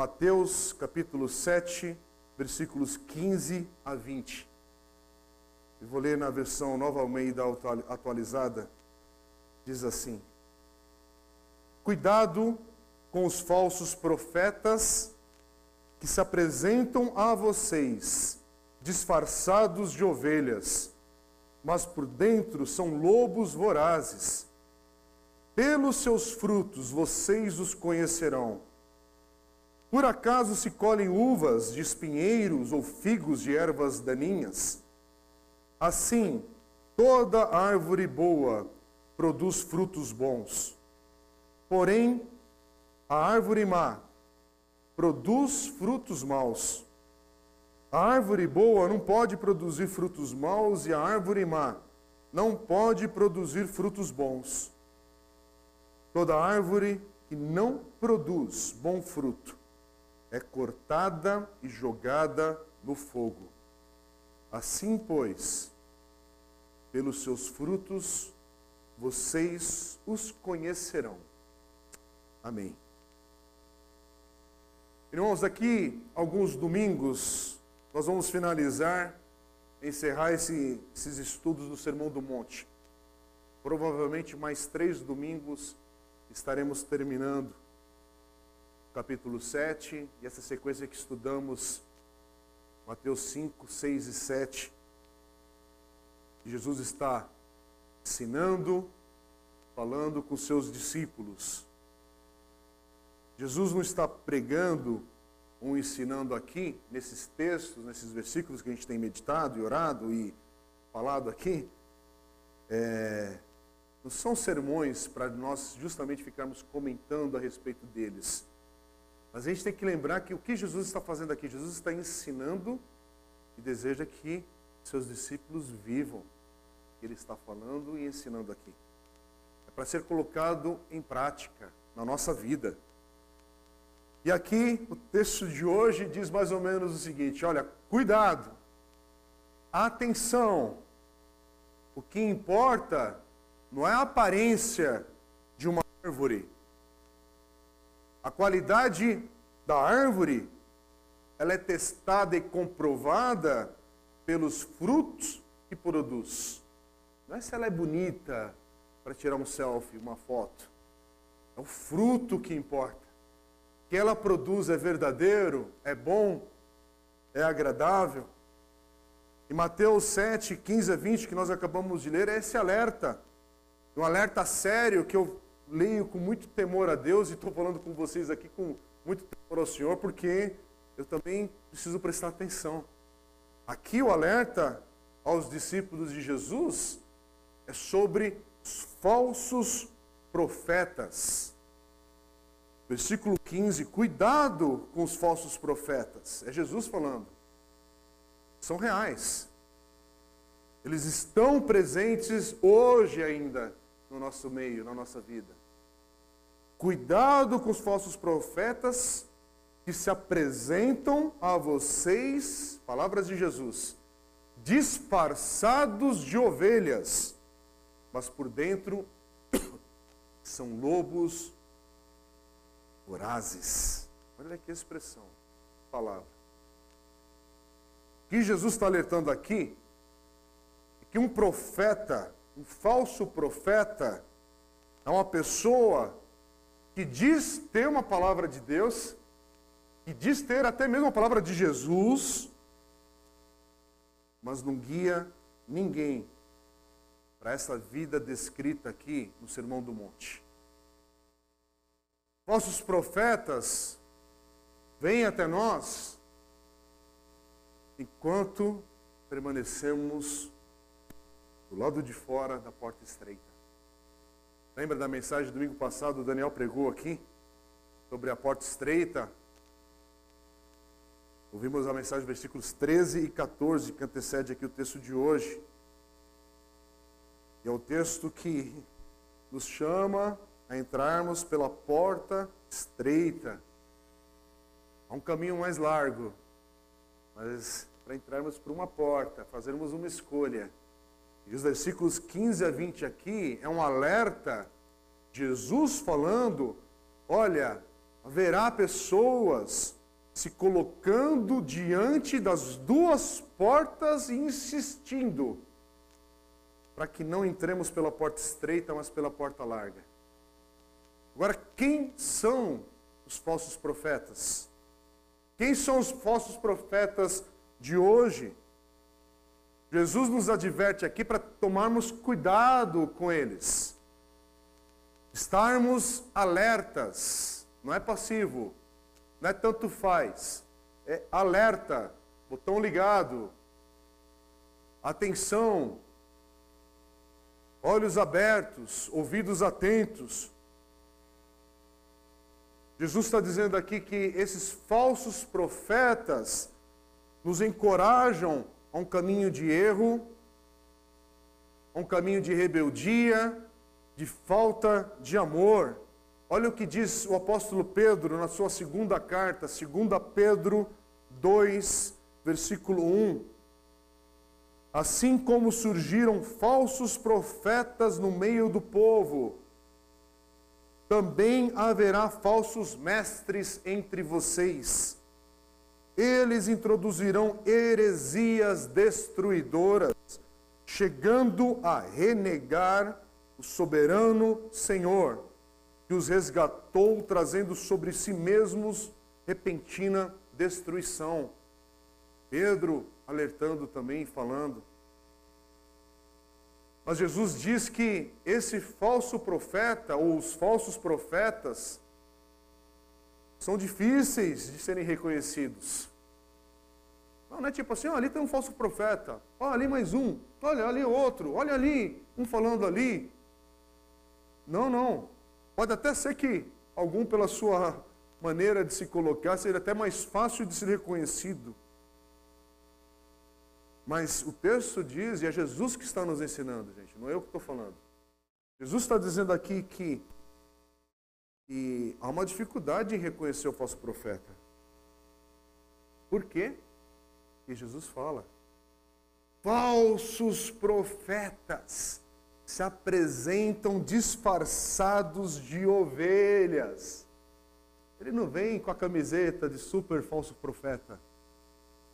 Mateus 0.00 0.72
capítulo 0.72 1.28
7, 1.28 1.94
versículos 2.38 2.96
15 2.96 3.68
a 3.84 3.94
20. 3.94 4.48
Eu 5.78 5.88
vou 5.88 6.00
ler 6.00 6.16
na 6.16 6.30
versão 6.30 6.78
Nova 6.78 7.00
Almeida 7.00 7.42
atualizada. 7.86 8.70
Diz 9.62 9.84
assim: 9.84 10.18
Cuidado 11.84 12.58
com 13.12 13.26
os 13.26 13.40
falsos 13.40 13.94
profetas 13.94 15.14
que 16.00 16.06
se 16.06 16.18
apresentam 16.18 17.12
a 17.14 17.34
vocês 17.34 18.40
disfarçados 18.80 19.92
de 19.92 20.02
ovelhas, 20.02 20.94
mas 21.62 21.84
por 21.84 22.06
dentro 22.06 22.66
são 22.66 22.96
lobos 22.96 23.52
vorazes. 23.52 24.46
Pelos 25.54 25.96
seus 25.96 26.32
frutos 26.32 26.90
vocês 26.90 27.60
os 27.60 27.74
conhecerão. 27.74 28.69
Por 29.90 30.04
acaso 30.04 30.54
se 30.54 30.70
colhem 30.70 31.08
uvas 31.08 31.74
de 31.74 31.80
espinheiros 31.80 32.72
ou 32.72 32.80
figos 32.80 33.40
de 33.40 33.56
ervas 33.56 33.98
daninhas? 33.98 34.84
Assim, 35.80 36.44
toda 36.96 37.48
árvore 37.48 38.06
boa 38.06 38.68
produz 39.16 39.60
frutos 39.62 40.12
bons. 40.12 40.78
Porém, 41.68 42.22
a 43.08 43.16
árvore 43.16 43.64
má 43.64 43.98
produz 44.94 45.66
frutos 45.66 46.22
maus. 46.22 46.86
A 47.90 47.98
árvore 47.98 48.46
boa 48.46 48.88
não 48.88 49.00
pode 49.00 49.36
produzir 49.36 49.88
frutos 49.88 50.32
maus 50.32 50.86
e 50.86 50.92
a 50.92 51.00
árvore 51.00 51.44
má 51.44 51.76
não 52.32 52.54
pode 52.54 53.08
produzir 53.08 53.66
frutos 53.66 54.12
bons. 54.12 54.72
Toda 56.12 56.36
árvore 56.36 57.00
que 57.28 57.34
não 57.34 57.80
produz 57.98 58.72
bom 58.80 59.02
fruto 59.02 59.59
é 60.30 60.38
cortada 60.38 61.48
e 61.62 61.68
jogada 61.68 62.60
no 62.84 62.94
fogo. 62.94 63.48
Assim, 64.50 64.98
pois, 64.98 65.70
pelos 66.92 67.22
seus 67.22 67.48
frutos 67.48 68.32
vocês 68.98 69.98
os 70.06 70.30
conhecerão. 70.30 71.16
Amém. 72.42 72.76
Irmãos, 75.12 75.40
daqui 75.40 76.00
alguns 76.14 76.54
domingos 76.54 77.58
nós 77.92 78.06
vamos 78.06 78.30
finalizar, 78.30 79.18
encerrar 79.82 80.32
esse, 80.32 80.80
esses 80.94 81.18
estudos 81.18 81.68
do 81.68 81.76
Sermão 81.76 82.08
do 82.08 82.22
Monte. 82.22 82.68
Provavelmente 83.62 84.36
mais 84.36 84.66
três 84.66 85.00
domingos 85.00 85.74
estaremos 86.30 86.82
terminando 86.82 87.52
capítulo 88.92 89.40
7 89.40 90.08
e 90.20 90.26
essa 90.26 90.42
sequência 90.42 90.86
que 90.86 90.96
estudamos, 90.96 91.80
Mateus 92.86 93.20
5, 93.20 93.70
6 93.70 94.06
e 94.06 94.12
7. 94.12 94.72
Jesus 96.44 96.80
está 96.80 97.28
ensinando, 98.04 98.88
falando 99.76 100.22
com 100.22 100.36
seus 100.36 100.72
discípulos. 100.72 101.64
Jesus 103.38 103.72
não 103.72 103.80
está 103.80 104.08
pregando 104.08 105.02
ou 105.60 105.76
ensinando 105.76 106.34
aqui, 106.34 106.80
nesses 106.90 107.26
textos, 107.36 107.84
nesses 107.84 108.10
versículos 108.10 108.60
que 108.60 108.70
a 108.70 108.72
gente 108.72 108.86
tem 108.86 108.98
meditado 108.98 109.58
e 109.58 109.62
orado 109.62 110.12
e 110.12 110.34
falado 110.92 111.30
aqui, 111.30 111.68
é, 112.68 113.38
não 114.02 114.10
são 114.10 114.34
sermões 114.34 115.06
para 115.06 115.28
nós 115.28 115.76
justamente 115.78 116.24
ficarmos 116.24 116.62
comentando 116.72 117.36
a 117.36 117.40
respeito 117.40 117.84
deles. 117.86 118.49
Mas 119.32 119.46
a 119.46 119.50
gente 119.50 119.64
tem 119.64 119.72
que 119.72 119.84
lembrar 119.84 120.20
que 120.20 120.34
o 120.34 120.38
que 120.38 120.56
Jesus 120.56 120.86
está 120.86 121.00
fazendo 121.00 121.32
aqui, 121.32 121.48
Jesus 121.48 121.74
está 121.74 121.92
ensinando 121.92 122.80
e 123.56 123.60
deseja 123.60 124.04
que 124.04 124.44
seus 124.82 125.06
discípulos 125.06 125.70
vivam 125.70 126.22
ele 127.02 127.14
está 127.14 127.36
falando 127.36 127.98
e 127.98 128.06
ensinando 128.06 128.52
aqui. 128.52 128.72
É 129.66 129.70
para 129.70 129.84
ser 129.84 130.02
colocado 130.04 130.78
em 130.90 131.00
prática 131.00 131.72
na 131.96 132.04
nossa 132.04 132.32
vida. 132.34 132.76
E 134.24 134.30
aqui 134.30 134.86
o 134.90 134.96
texto 134.96 135.48
de 135.48 135.64
hoje 135.64 136.06
diz 136.06 136.28
mais 136.28 136.52
ou 136.52 136.60
menos 136.60 136.94
o 136.94 136.98
seguinte: 136.98 137.44
olha, 137.44 137.66
cuidado, 137.88 138.50
atenção, 139.72 140.78
o 141.94 142.02
que 142.02 142.20
importa 142.20 143.18
não 143.72 143.86
é 143.86 143.92
a 143.92 144.02
aparência 144.02 145.06
de 145.56 145.68
uma 145.68 145.82
árvore, 146.04 146.48
a 148.22 148.30
qualidade 148.30 149.22
da 149.66 149.76
árvore, 149.76 150.48
ela 151.38 151.52
é 151.52 151.58
testada 151.58 152.36
e 152.36 152.40
comprovada 152.40 153.74
pelos 154.26 154.62
frutos 154.62 155.42
que 155.68 155.76
produz. 155.76 156.62
Não 157.26 157.36
é 157.36 157.40
se 157.40 157.54
ela 157.54 157.66
é 157.66 157.70
bonita 157.70 158.54
para 159.02 159.14
tirar 159.14 159.36
um 159.36 159.46
selfie, 159.46 159.96
uma 159.96 160.16
foto. 160.16 160.70
É 161.56 161.60
o 161.60 161.64
fruto 161.64 162.38
que 162.38 162.54
importa 162.54 163.10
que 163.90 163.96
ela 163.96 164.14
produz 164.14 164.70
é 164.70 164.76
verdadeiro, 164.76 165.68
é 165.82 165.96
bom, 165.96 166.46
é 167.34 167.42
agradável. 167.42 168.24
E 169.50 169.52
Mateus 169.52 170.04
7, 170.04 170.56
15 170.56 170.92
a 170.92 170.96
20, 170.96 171.26
que 171.26 171.34
nós 171.34 171.50
acabamos 171.50 172.02
de 172.02 172.08
ler, 172.08 172.28
é 172.28 172.38
esse 172.38 172.56
alerta. 172.56 173.20
Um 173.96 174.04
alerta 174.04 174.46
sério 174.46 175.04
que 175.04 175.16
eu 175.16 175.40
leio 175.70 176.04
com 176.04 176.18
muito 176.18 176.48
temor 176.48 176.90
a 176.90 176.94
Deus 176.94 177.30
e 177.30 177.34
estou 177.34 177.52
falando 177.52 177.78
com 177.78 177.92
vocês 177.92 178.30
aqui 178.30 178.48
com 178.48 178.76
muito 179.04 179.24
temor 179.24 179.60
ao 179.60 179.66
Senhor, 179.66 179.96
porque 179.96 180.54
eu 180.96 181.04
também 181.04 181.50
preciso 181.70 181.98
prestar 182.00 182.28
atenção. 182.28 182.84
Aqui 183.66 184.02
o 184.02 184.10
alerta 184.10 184.82
aos 185.24 185.48
discípulos 185.48 186.12
de 186.12 186.20
Jesus 186.20 186.98
é 187.66 187.72
sobre 187.72 188.36
os 188.64 188.86
falsos 189.00 189.88
profetas. 190.32 191.54
Versículo 192.88 193.38
15: 193.38 193.84
Cuidado 193.86 194.88
com 194.92 195.04
os 195.04 195.14
falsos 195.14 195.56
profetas. 195.56 196.42
É 196.46 196.52
Jesus 196.52 196.86
falando. 196.88 197.26
São 198.60 198.76
reais. 198.76 199.48
Eles 200.84 201.04
estão 201.04 201.60
presentes 201.60 202.54
hoje 202.60 203.22
ainda 203.22 203.72
no 204.10 204.18
nosso 204.18 204.50
meio, 204.50 204.82
na 204.82 204.94
nossa 204.94 205.20
vida. 205.20 205.59
Cuidado 206.80 207.60
com 207.60 207.68
os 207.68 207.78
falsos 207.78 208.16
profetas 208.16 209.26
que 209.84 209.92
se 209.92 210.08
apresentam 210.08 211.30
a 211.38 211.58
vocês, 211.58 212.80
palavras 212.86 213.26
de 213.26 213.36
Jesus, 213.36 213.98
disfarçados 214.64 216.20
de 216.20 216.38
ovelhas, 216.38 217.34
mas 218.10 218.30
por 218.30 218.48
dentro 218.48 219.06
são 220.42 220.80
lobos 220.80 221.52
vorazes. 223.06 224.08
Olha 224.38 224.58
a 224.66 224.72
expressão, 224.72 225.24
palavra. 225.92 226.24
O 228.24 228.30
que 228.30 228.40
Jesus 228.40 228.72
está 228.72 228.86
alertando 228.86 229.30
aqui 229.30 229.76
é 231.02 231.04
que 231.10 231.18
um 231.18 231.28
profeta, 231.28 232.34
um 232.56 232.64
falso 232.64 233.26
profeta, 233.26 234.24
é 235.04 235.10
uma 235.10 235.26
pessoa 235.26 236.18
que 236.94 237.04
diz 237.04 237.58
ter 237.72 237.88
uma 237.88 238.02
palavra 238.02 238.48
de 238.48 238.60
Deus, 238.60 239.16
que 240.04 240.12
diz 240.12 240.42
ter 240.42 240.64
até 240.64 240.88
mesmo 240.88 241.06
a 241.06 241.12
palavra 241.12 241.40
de 241.40 241.54
Jesus, 241.54 242.50
mas 244.42 244.62
não 244.62 244.76
guia 244.76 245.30
ninguém 245.68 246.26
para 247.38 247.52
essa 247.52 247.78
vida 247.78 248.20
descrita 248.20 248.90
aqui 248.90 249.32
no 249.40 249.48
Sermão 249.48 249.82
do 249.82 249.92
Monte. 249.92 250.42
Nossos 252.46 252.80
profetas 252.80 253.98
vêm 255.00 255.24
até 255.24 255.46
nós 255.46 256.18
enquanto 257.98 258.82
permanecemos 259.28 260.50
do 261.70 261.76
lado 261.76 262.02
de 262.02 262.12
fora 262.12 262.58
da 262.58 262.72
porta 262.72 263.04
estreita. 263.04 263.49
Lembra 264.80 264.96
da 264.96 265.06
mensagem 265.06 265.52
do 265.52 265.52
domingo 265.52 265.74
passado? 265.74 266.22
O 266.22 266.24
Daniel 266.24 266.50
pregou 266.50 266.88
aqui 266.88 267.20
sobre 268.08 268.30
a 268.30 268.34
porta 268.34 268.64
estreita. 268.64 269.30
Ouvimos 271.52 271.86
a 271.86 271.92
mensagem 271.92 272.24
versículos 272.24 272.72
13 272.72 273.26
e 273.26 273.28
14 273.28 273.92
que 273.92 274.02
antecede 274.02 274.52
aqui 274.52 274.64
o 274.64 274.70
texto 274.70 274.98
de 274.98 275.12
hoje. 275.12 275.62
E 277.62 277.68
é 277.68 277.70
o 277.70 277.78
texto 277.78 278.30
que 278.30 278.74
nos 279.52 279.66
chama 279.66 280.40
a 280.66 280.78
entrarmos 280.78 281.44
pela 281.44 281.68
porta 281.68 282.48
estreita. 282.70 283.60
Há 285.10 285.14
um 285.14 285.20
caminho 285.20 285.58
mais 285.58 285.76
largo, 285.76 286.32
mas 287.36 287.86
para 288.02 288.14
entrarmos 288.14 288.58
por 288.58 288.72
uma 288.72 288.86
porta, 288.86 289.44
fazermos 289.44 289.92
uma 289.92 290.06
escolha. 290.06 290.70
E 291.46 291.54
os 291.54 291.62
versículos 291.62 292.18
15 292.18 292.64
a 292.64 292.70
20 292.70 293.04
aqui 293.04 293.58
é 293.62 293.68
um 293.68 293.82
alerta, 293.82 294.70
Jesus 295.32 295.98
falando: 295.98 296.76
olha, 297.28 297.82
haverá 298.24 298.70
pessoas 298.70 299.94
se 300.32 300.50
colocando 300.50 301.60
diante 301.60 302.38
das 302.38 302.76
duas 302.76 303.40
portas 303.58 304.28
e 304.28 304.34
insistindo 304.34 305.58
para 307.00 307.06
que 307.06 307.24
não 307.24 307.46
entremos 307.46 307.90
pela 307.90 308.12
porta 308.12 308.38
estreita, 308.40 308.94
mas 308.94 309.08
pela 309.08 309.30
porta 309.30 309.64
larga. 309.64 310.04
Agora, 311.34 311.58
quem 311.74 312.12
são 312.14 312.80
os 313.26 313.38
falsos 313.38 313.74
profetas? 313.74 314.68
Quem 315.56 315.74
são 315.74 315.98
os 315.98 316.10
falsos 316.10 316.58
profetas 316.58 317.42
de 317.80 317.96
hoje? 317.96 318.52
Jesus 319.92 320.28
nos 320.28 320.48
adverte 320.48 321.04
aqui 321.04 321.24
para 321.24 321.38
tomarmos 321.38 322.12
cuidado 322.12 323.08
com 323.08 323.32
eles. 323.32 323.98
Estarmos 325.32 326.22
alertas, 326.34 327.66
não 327.82 327.92
é 327.92 327.98
passivo, 327.98 328.72
não 329.40 329.50
é 329.50 329.52
tanto 329.52 329.88
faz, 329.88 330.64
é 331.06 331.22
alerta, 331.30 332.12
botão 332.48 332.80
ligado, 332.80 333.50
atenção, 335.02 335.98
olhos 337.82 338.16
abertos, 338.16 339.08
ouvidos 339.12 339.62
atentos. 339.62 340.52
Jesus 342.98 343.24
está 343.24 343.40
dizendo 343.40 343.76
aqui 343.76 344.00
que 344.00 344.32
esses 344.36 344.70
falsos 344.70 345.42
profetas 345.42 346.70
nos 347.42 347.60
encorajam 347.60 348.66
a 348.92 348.98
um 348.98 349.04
caminho 349.04 349.50
de 349.50 349.70
erro, 349.70 350.26
a 351.94 352.00
um 352.00 352.04
caminho 352.04 352.40
de 352.40 352.54
rebeldia, 352.54 353.56
de 354.16 354.26
falta 354.26 355.10
de 355.20 355.36
amor. 355.36 355.96
Olha 356.48 356.68
o 356.68 356.72
que 356.72 356.84
diz 356.84 357.26
o 357.26 357.34
apóstolo 357.34 357.84
Pedro 357.84 358.36
na 358.36 358.48
sua 358.48 358.68
segunda 358.68 359.20
carta, 359.20 359.66
2 359.66 360.22
Pedro 360.34 360.88
2, 361.40 362.14
versículo 362.44 363.04
1. 363.04 363.44
Assim 364.92 365.38
como 365.38 365.70
surgiram 365.70 366.42
falsos 366.42 367.16
profetas 367.16 368.18
no 368.18 368.32
meio 368.32 368.68
do 368.68 368.80
povo, 368.80 369.60
também 371.08 371.72
haverá 371.76 372.28
falsos 372.28 372.96
mestres 372.96 373.80
entre 373.84 374.22
vocês. 374.22 375.19
Eles 376.16 376.68
introduzirão 376.68 377.58
heresias 377.64 378.86
destruidoras, 378.86 380.14
chegando 380.84 381.78
a 381.82 382.00
renegar 382.00 383.20
o 383.58 383.62
soberano 383.62 384.60
Senhor, 384.72 385.44
que 386.08 386.14
os 386.14 386.28
resgatou, 386.28 387.22
trazendo 387.22 387.74
sobre 387.74 388.12
si 388.12 388.32
mesmos 388.32 389.12
repentina 389.46 390.34
destruição. 390.52 391.50
Pedro 392.50 393.06
alertando 393.26 393.86
também, 393.86 394.26
falando. 394.26 394.82
Mas 397.04 397.18
Jesus 397.18 397.58
diz 397.60 397.88
que 397.88 398.32
esse 398.44 398.80
falso 398.80 399.38
profeta, 399.38 400.16
ou 400.16 400.36
os 400.36 400.52
falsos 400.52 400.96
profetas, 400.96 402.00
são 403.60 403.76
difíceis 403.76 404.72
de 404.72 404.78
serem 404.78 405.04
reconhecidos. 405.04 406.08
Não, 407.48 407.64
é 407.66 407.70
tipo 407.70 407.92
assim, 407.92 408.08
oh, 408.08 408.14
ali 408.14 408.30
tem 408.30 408.40
um 408.40 408.48
falso 408.48 408.72
profeta, 408.72 409.40
oh, 409.58 409.66
ali 409.66 409.86
mais 409.86 410.14
um, 410.14 410.38
olha 410.62 410.86
ali 410.86 411.04
outro, 411.04 411.52
olha 411.52 411.74
ali, 411.74 412.24
um 412.38 412.44
falando 412.44 412.86
ali. 412.86 413.30
Não, 414.66 414.88
não. 414.88 415.28
Pode 415.76 415.92
até 415.92 416.14
ser 416.14 416.34
que 416.34 416.64
algum, 416.96 417.24
pela 417.26 417.46
sua 417.46 418.04
maneira 418.40 418.84
de 418.84 418.94
se 418.94 419.06
colocar, 419.06 419.58
seja 419.58 419.76
até 419.76 419.92
mais 419.92 420.24
fácil 420.24 420.64
de 420.64 420.74
ser 420.74 420.86
reconhecido. 420.86 421.74
Mas 424.06 424.42
o 424.42 424.52
texto 424.52 425.04
diz, 425.04 425.42
e 425.42 425.46
é 425.46 425.52
Jesus 425.52 425.96
que 425.96 426.04
está 426.04 426.24
nos 426.24 426.40
ensinando, 426.40 426.92
gente, 426.94 427.16
não 427.18 427.28
é 427.28 427.34
eu 427.34 427.40
que 427.40 427.48
estou 427.48 427.60
falando. 427.60 427.94
Jesus 428.78 429.02
está 429.02 429.18
dizendo 429.18 429.52
aqui 429.52 429.82
que, 429.82 430.22
que 431.70 432.16
há 432.20 432.28
uma 432.28 432.44
dificuldade 432.44 433.14
em 433.14 433.18
reconhecer 433.18 433.68
o 433.68 433.72
falso 433.72 433.96
profeta. 433.96 434.52
Por 436.28 436.42
quê? 436.42 436.72
E 437.68 437.76
Jesus 437.76 438.06
fala: 438.06 438.44
falsos 439.62 440.68
profetas 440.68 442.20
se 442.66 442.82
apresentam 442.82 444.00
disfarçados 444.00 445.62
de 445.62 445.86
ovelhas. 445.86 447.24
Ele 448.20 448.32
não 448.32 448.50
vem 448.50 448.80
com 448.80 448.90
a 448.90 448.94
camiseta 448.94 449.68
de 449.68 449.78
super 449.78 450.24
falso 450.24 450.56
profeta. 450.56 451.20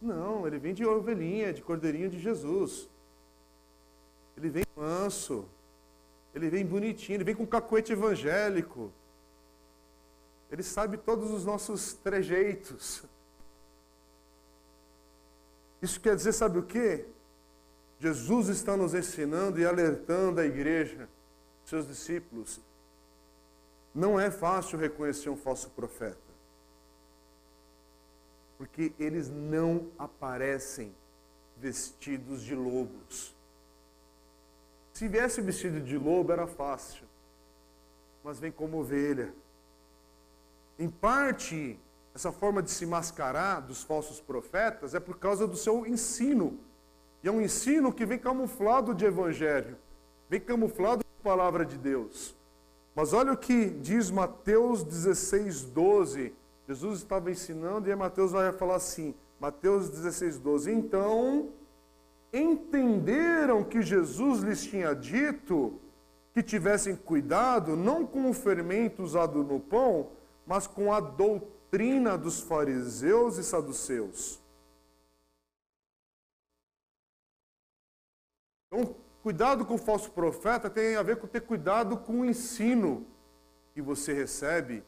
Não, 0.02 0.46
ele 0.46 0.58
vem 0.58 0.74
de 0.74 0.84
ovelhinha, 0.84 1.54
de 1.54 1.62
cordeirinho 1.62 2.10
de 2.10 2.20
Jesus. 2.20 2.90
Ele 4.36 4.50
vem 4.50 4.64
manso. 4.76 5.46
Ele 6.34 6.50
vem 6.50 6.66
bonitinho, 6.66 7.16
ele 7.16 7.24
vem 7.24 7.34
com 7.34 7.46
cacuete 7.46 7.94
evangélico. 7.94 8.92
Ele 10.50 10.62
sabe 10.62 10.96
todos 10.96 11.30
os 11.30 11.44
nossos 11.44 11.94
trejeitos. 11.94 13.04
Isso 15.82 16.00
quer 16.00 16.16
dizer, 16.16 16.32
sabe 16.32 16.58
o 16.58 16.62
quê? 16.62 17.06
Jesus 17.98 18.48
está 18.48 18.76
nos 18.76 18.94
ensinando 18.94 19.58
e 19.58 19.64
alertando 19.64 20.40
a 20.40 20.44
igreja, 20.44 21.08
seus 21.64 21.86
discípulos. 21.86 22.60
Não 23.94 24.20
é 24.20 24.30
fácil 24.30 24.78
reconhecer 24.78 25.30
um 25.30 25.36
falso 25.36 25.70
profeta. 25.70 26.18
Porque 28.58 28.92
eles 28.98 29.28
não 29.28 29.90
aparecem 29.98 30.94
vestidos 31.56 32.42
de 32.42 32.54
lobos. 32.54 33.34
Se 34.92 35.08
viesse 35.08 35.40
vestido 35.40 35.80
de 35.80 35.98
lobo 35.98 36.32
era 36.32 36.46
fácil, 36.46 37.06
mas 38.22 38.38
vem 38.38 38.50
como 38.50 38.78
ovelha. 38.78 39.32
Em 40.78 40.88
parte, 40.88 41.78
essa 42.14 42.30
forma 42.30 42.62
de 42.62 42.70
se 42.70 42.84
mascarar 42.86 43.60
dos 43.60 43.82
falsos 43.82 44.20
profetas 44.20 44.94
é 44.94 45.00
por 45.00 45.18
causa 45.18 45.46
do 45.46 45.56
seu 45.56 45.86
ensino 45.86 46.58
e 47.22 47.28
é 47.28 47.32
um 47.32 47.40
ensino 47.40 47.92
que 47.92 48.06
vem 48.06 48.18
camuflado 48.18 48.94
de 48.94 49.04
evangelho, 49.04 49.76
vem 50.28 50.40
camuflado 50.40 51.02
de 51.02 51.22
palavra 51.22 51.64
de 51.64 51.76
Deus. 51.76 52.36
Mas 52.94 53.12
olha 53.12 53.32
o 53.32 53.36
que 53.36 53.66
diz 53.66 54.10
Mateus 54.10 54.82
16, 54.82 55.64
12. 55.64 56.32
Jesus 56.68 56.98
estava 56.98 57.30
ensinando 57.30 57.88
e 57.88 57.90
aí 57.90 57.96
Mateus 57.96 58.32
vai 58.32 58.52
falar 58.52 58.76
assim, 58.76 59.14
Mateus 59.40 59.90
16, 59.90 60.38
12. 60.38 60.72
Então, 60.72 61.50
entenderam 62.32 63.64
que 63.64 63.82
Jesus 63.82 64.40
lhes 64.42 64.64
tinha 64.64 64.94
dito 64.94 65.80
que 66.32 66.42
tivessem 66.42 66.94
cuidado 66.94 67.76
não 67.76 68.06
com 68.06 68.30
o 68.30 68.34
fermento 68.34 69.02
usado 69.02 69.42
no 69.42 69.58
pão, 69.58 70.08
mas 70.46 70.66
com 70.66 70.92
a 70.92 71.00
doutrina 71.00 72.16
dos 72.16 72.40
fariseus 72.40 73.36
e 73.36 73.42
saduceus. 73.42 74.40
Então, 78.66 78.94
cuidado 79.22 79.66
com 79.66 79.74
o 79.74 79.78
falso 79.78 80.10
profeta 80.12 80.70
tem 80.70 80.96
a 80.96 81.02
ver 81.02 81.18
com 81.18 81.26
ter 81.26 81.40
cuidado 81.40 81.98
com 81.98 82.20
o 82.20 82.24
ensino 82.24 83.06
que 83.74 83.82
você 83.82 84.12
recebe, 84.12 84.84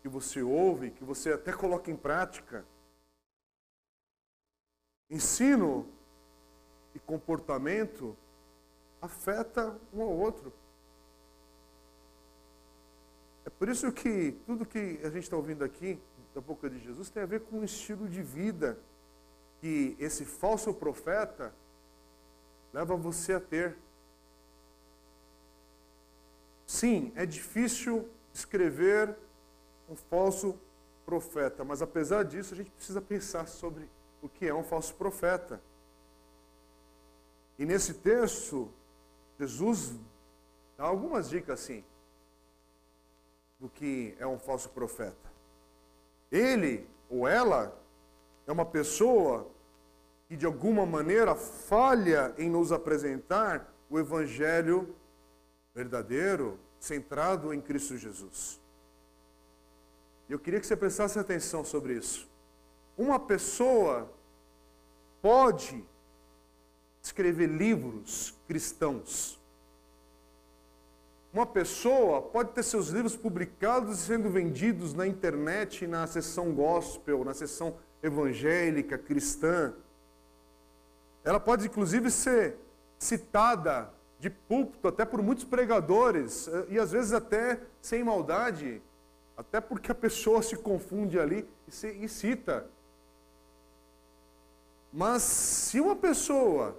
que 0.00 0.08
você 0.08 0.42
ouve, 0.42 0.90
que 0.90 1.04
você 1.04 1.32
até 1.32 1.52
coloca 1.52 1.90
em 1.90 1.96
prática. 1.96 2.64
Ensino 5.10 5.86
e 6.94 6.98
comportamento 6.98 8.16
afeta 9.00 9.78
um 9.92 10.02
ao 10.02 10.10
outro. 10.10 10.52
Por 13.58 13.68
isso 13.68 13.90
que 13.90 14.32
tudo 14.46 14.64
que 14.64 15.00
a 15.02 15.10
gente 15.10 15.24
está 15.24 15.36
ouvindo 15.36 15.64
aqui 15.64 16.00
da 16.32 16.40
boca 16.40 16.70
de 16.70 16.78
Jesus 16.78 17.10
tem 17.10 17.24
a 17.24 17.26
ver 17.26 17.40
com 17.40 17.58
o 17.58 17.64
estilo 17.64 18.08
de 18.08 18.22
vida 18.22 18.78
que 19.60 19.96
esse 19.98 20.24
falso 20.24 20.72
profeta 20.72 21.52
leva 22.72 22.94
você 22.94 23.32
a 23.32 23.40
ter. 23.40 23.76
Sim, 26.64 27.12
é 27.16 27.26
difícil 27.26 28.08
escrever 28.32 29.16
um 29.88 29.96
falso 29.96 30.56
profeta, 31.04 31.64
mas 31.64 31.82
apesar 31.82 32.24
disso, 32.24 32.54
a 32.54 32.56
gente 32.56 32.70
precisa 32.70 33.00
pensar 33.00 33.48
sobre 33.48 33.88
o 34.22 34.28
que 34.28 34.46
é 34.46 34.54
um 34.54 34.62
falso 34.62 34.94
profeta. 34.94 35.60
E 37.58 37.66
nesse 37.66 37.94
texto, 37.94 38.70
Jesus 39.40 39.98
dá 40.76 40.84
algumas 40.84 41.28
dicas 41.28 41.60
assim 41.60 41.82
do 43.58 43.68
que 43.68 44.14
é 44.18 44.26
um 44.26 44.38
falso 44.38 44.68
profeta. 44.70 45.28
Ele 46.30 46.86
ou 47.08 47.26
ela 47.26 47.76
é 48.46 48.52
uma 48.52 48.64
pessoa 48.64 49.46
que 50.28 50.36
de 50.36 50.46
alguma 50.46 50.84
maneira 50.84 51.34
falha 51.34 52.34
em 52.36 52.50
nos 52.50 52.70
apresentar 52.70 53.72
o 53.88 53.98
evangelho 53.98 54.94
verdadeiro, 55.74 56.58
centrado 56.78 57.52
em 57.52 57.60
Cristo 57.60 57.96
Jesus. 57.96 58.60
Eu 60.28 60.38
queria 60.38 60.60
que 60.60 60.66
você 60.66 60.76
prestasse 60.76 61.18
atenção 61.18 61.64
sobre 61.64 61.94
isso. 61.94 62.28
Uma 62.96 63.18
pessoa 63.18 64.10
pode 65.22 65.82
escrever 67.02 67.46
livros 67.46 68.34
cristãos. 68.46 69.37
Uma 71.32 71.44
pessoa 71.44 72.22
pode 72.22 72.52
ter 72.52 72.62
seus 72.62 72.88
livros 72.88 73.14
publicados 73.14 73.98
e 73.98 74.02
sendo 74.02 74.30
vendidos 74.30 74.94
na 74.94 75.06
internet, 75.06 75.86
na 75.86 76.06
seção 76.06 76.52
gospel, 76.52 77.24
na 77.24 77.34
seção 77.34 77.76
evangélica, 78.02 78.96
cristã. 78.96 79.74
Ela 81.22 81.38
pode, 81.38 81.66
inclusive, 81.66 82.10
ser 82.10 82.56
citada 82.98 83.92
de 84.18 84.30
púlpito 84.30 84.88
até 84.88 85.04
por 85.04 85.22
muitos 85.22 85.44
pregadores, 85.44 86.48
eh, 86.48 86.66
e 86.70 86.78
às 86.78 86.90
vezes 86.90 87.12
até 87.12 87.60
sem 87.80 88.02
maldade, 88.02 88.82
até 89.36 89.60
porque 89.60 89.92
a 89.92 89.94
pessoa 89.94 90.42
se 90.42 90.56
confunde 90.56 91.20
ali 91.20 91.48
e, 91.66 91.70
se, 91.70 91.88
e 91.88 92.08
cita. 92.08 92.66
Mas 94.92 95.22
se 95.22 95.78
uma 95.78 95.94
pessoa, 95.94 96.76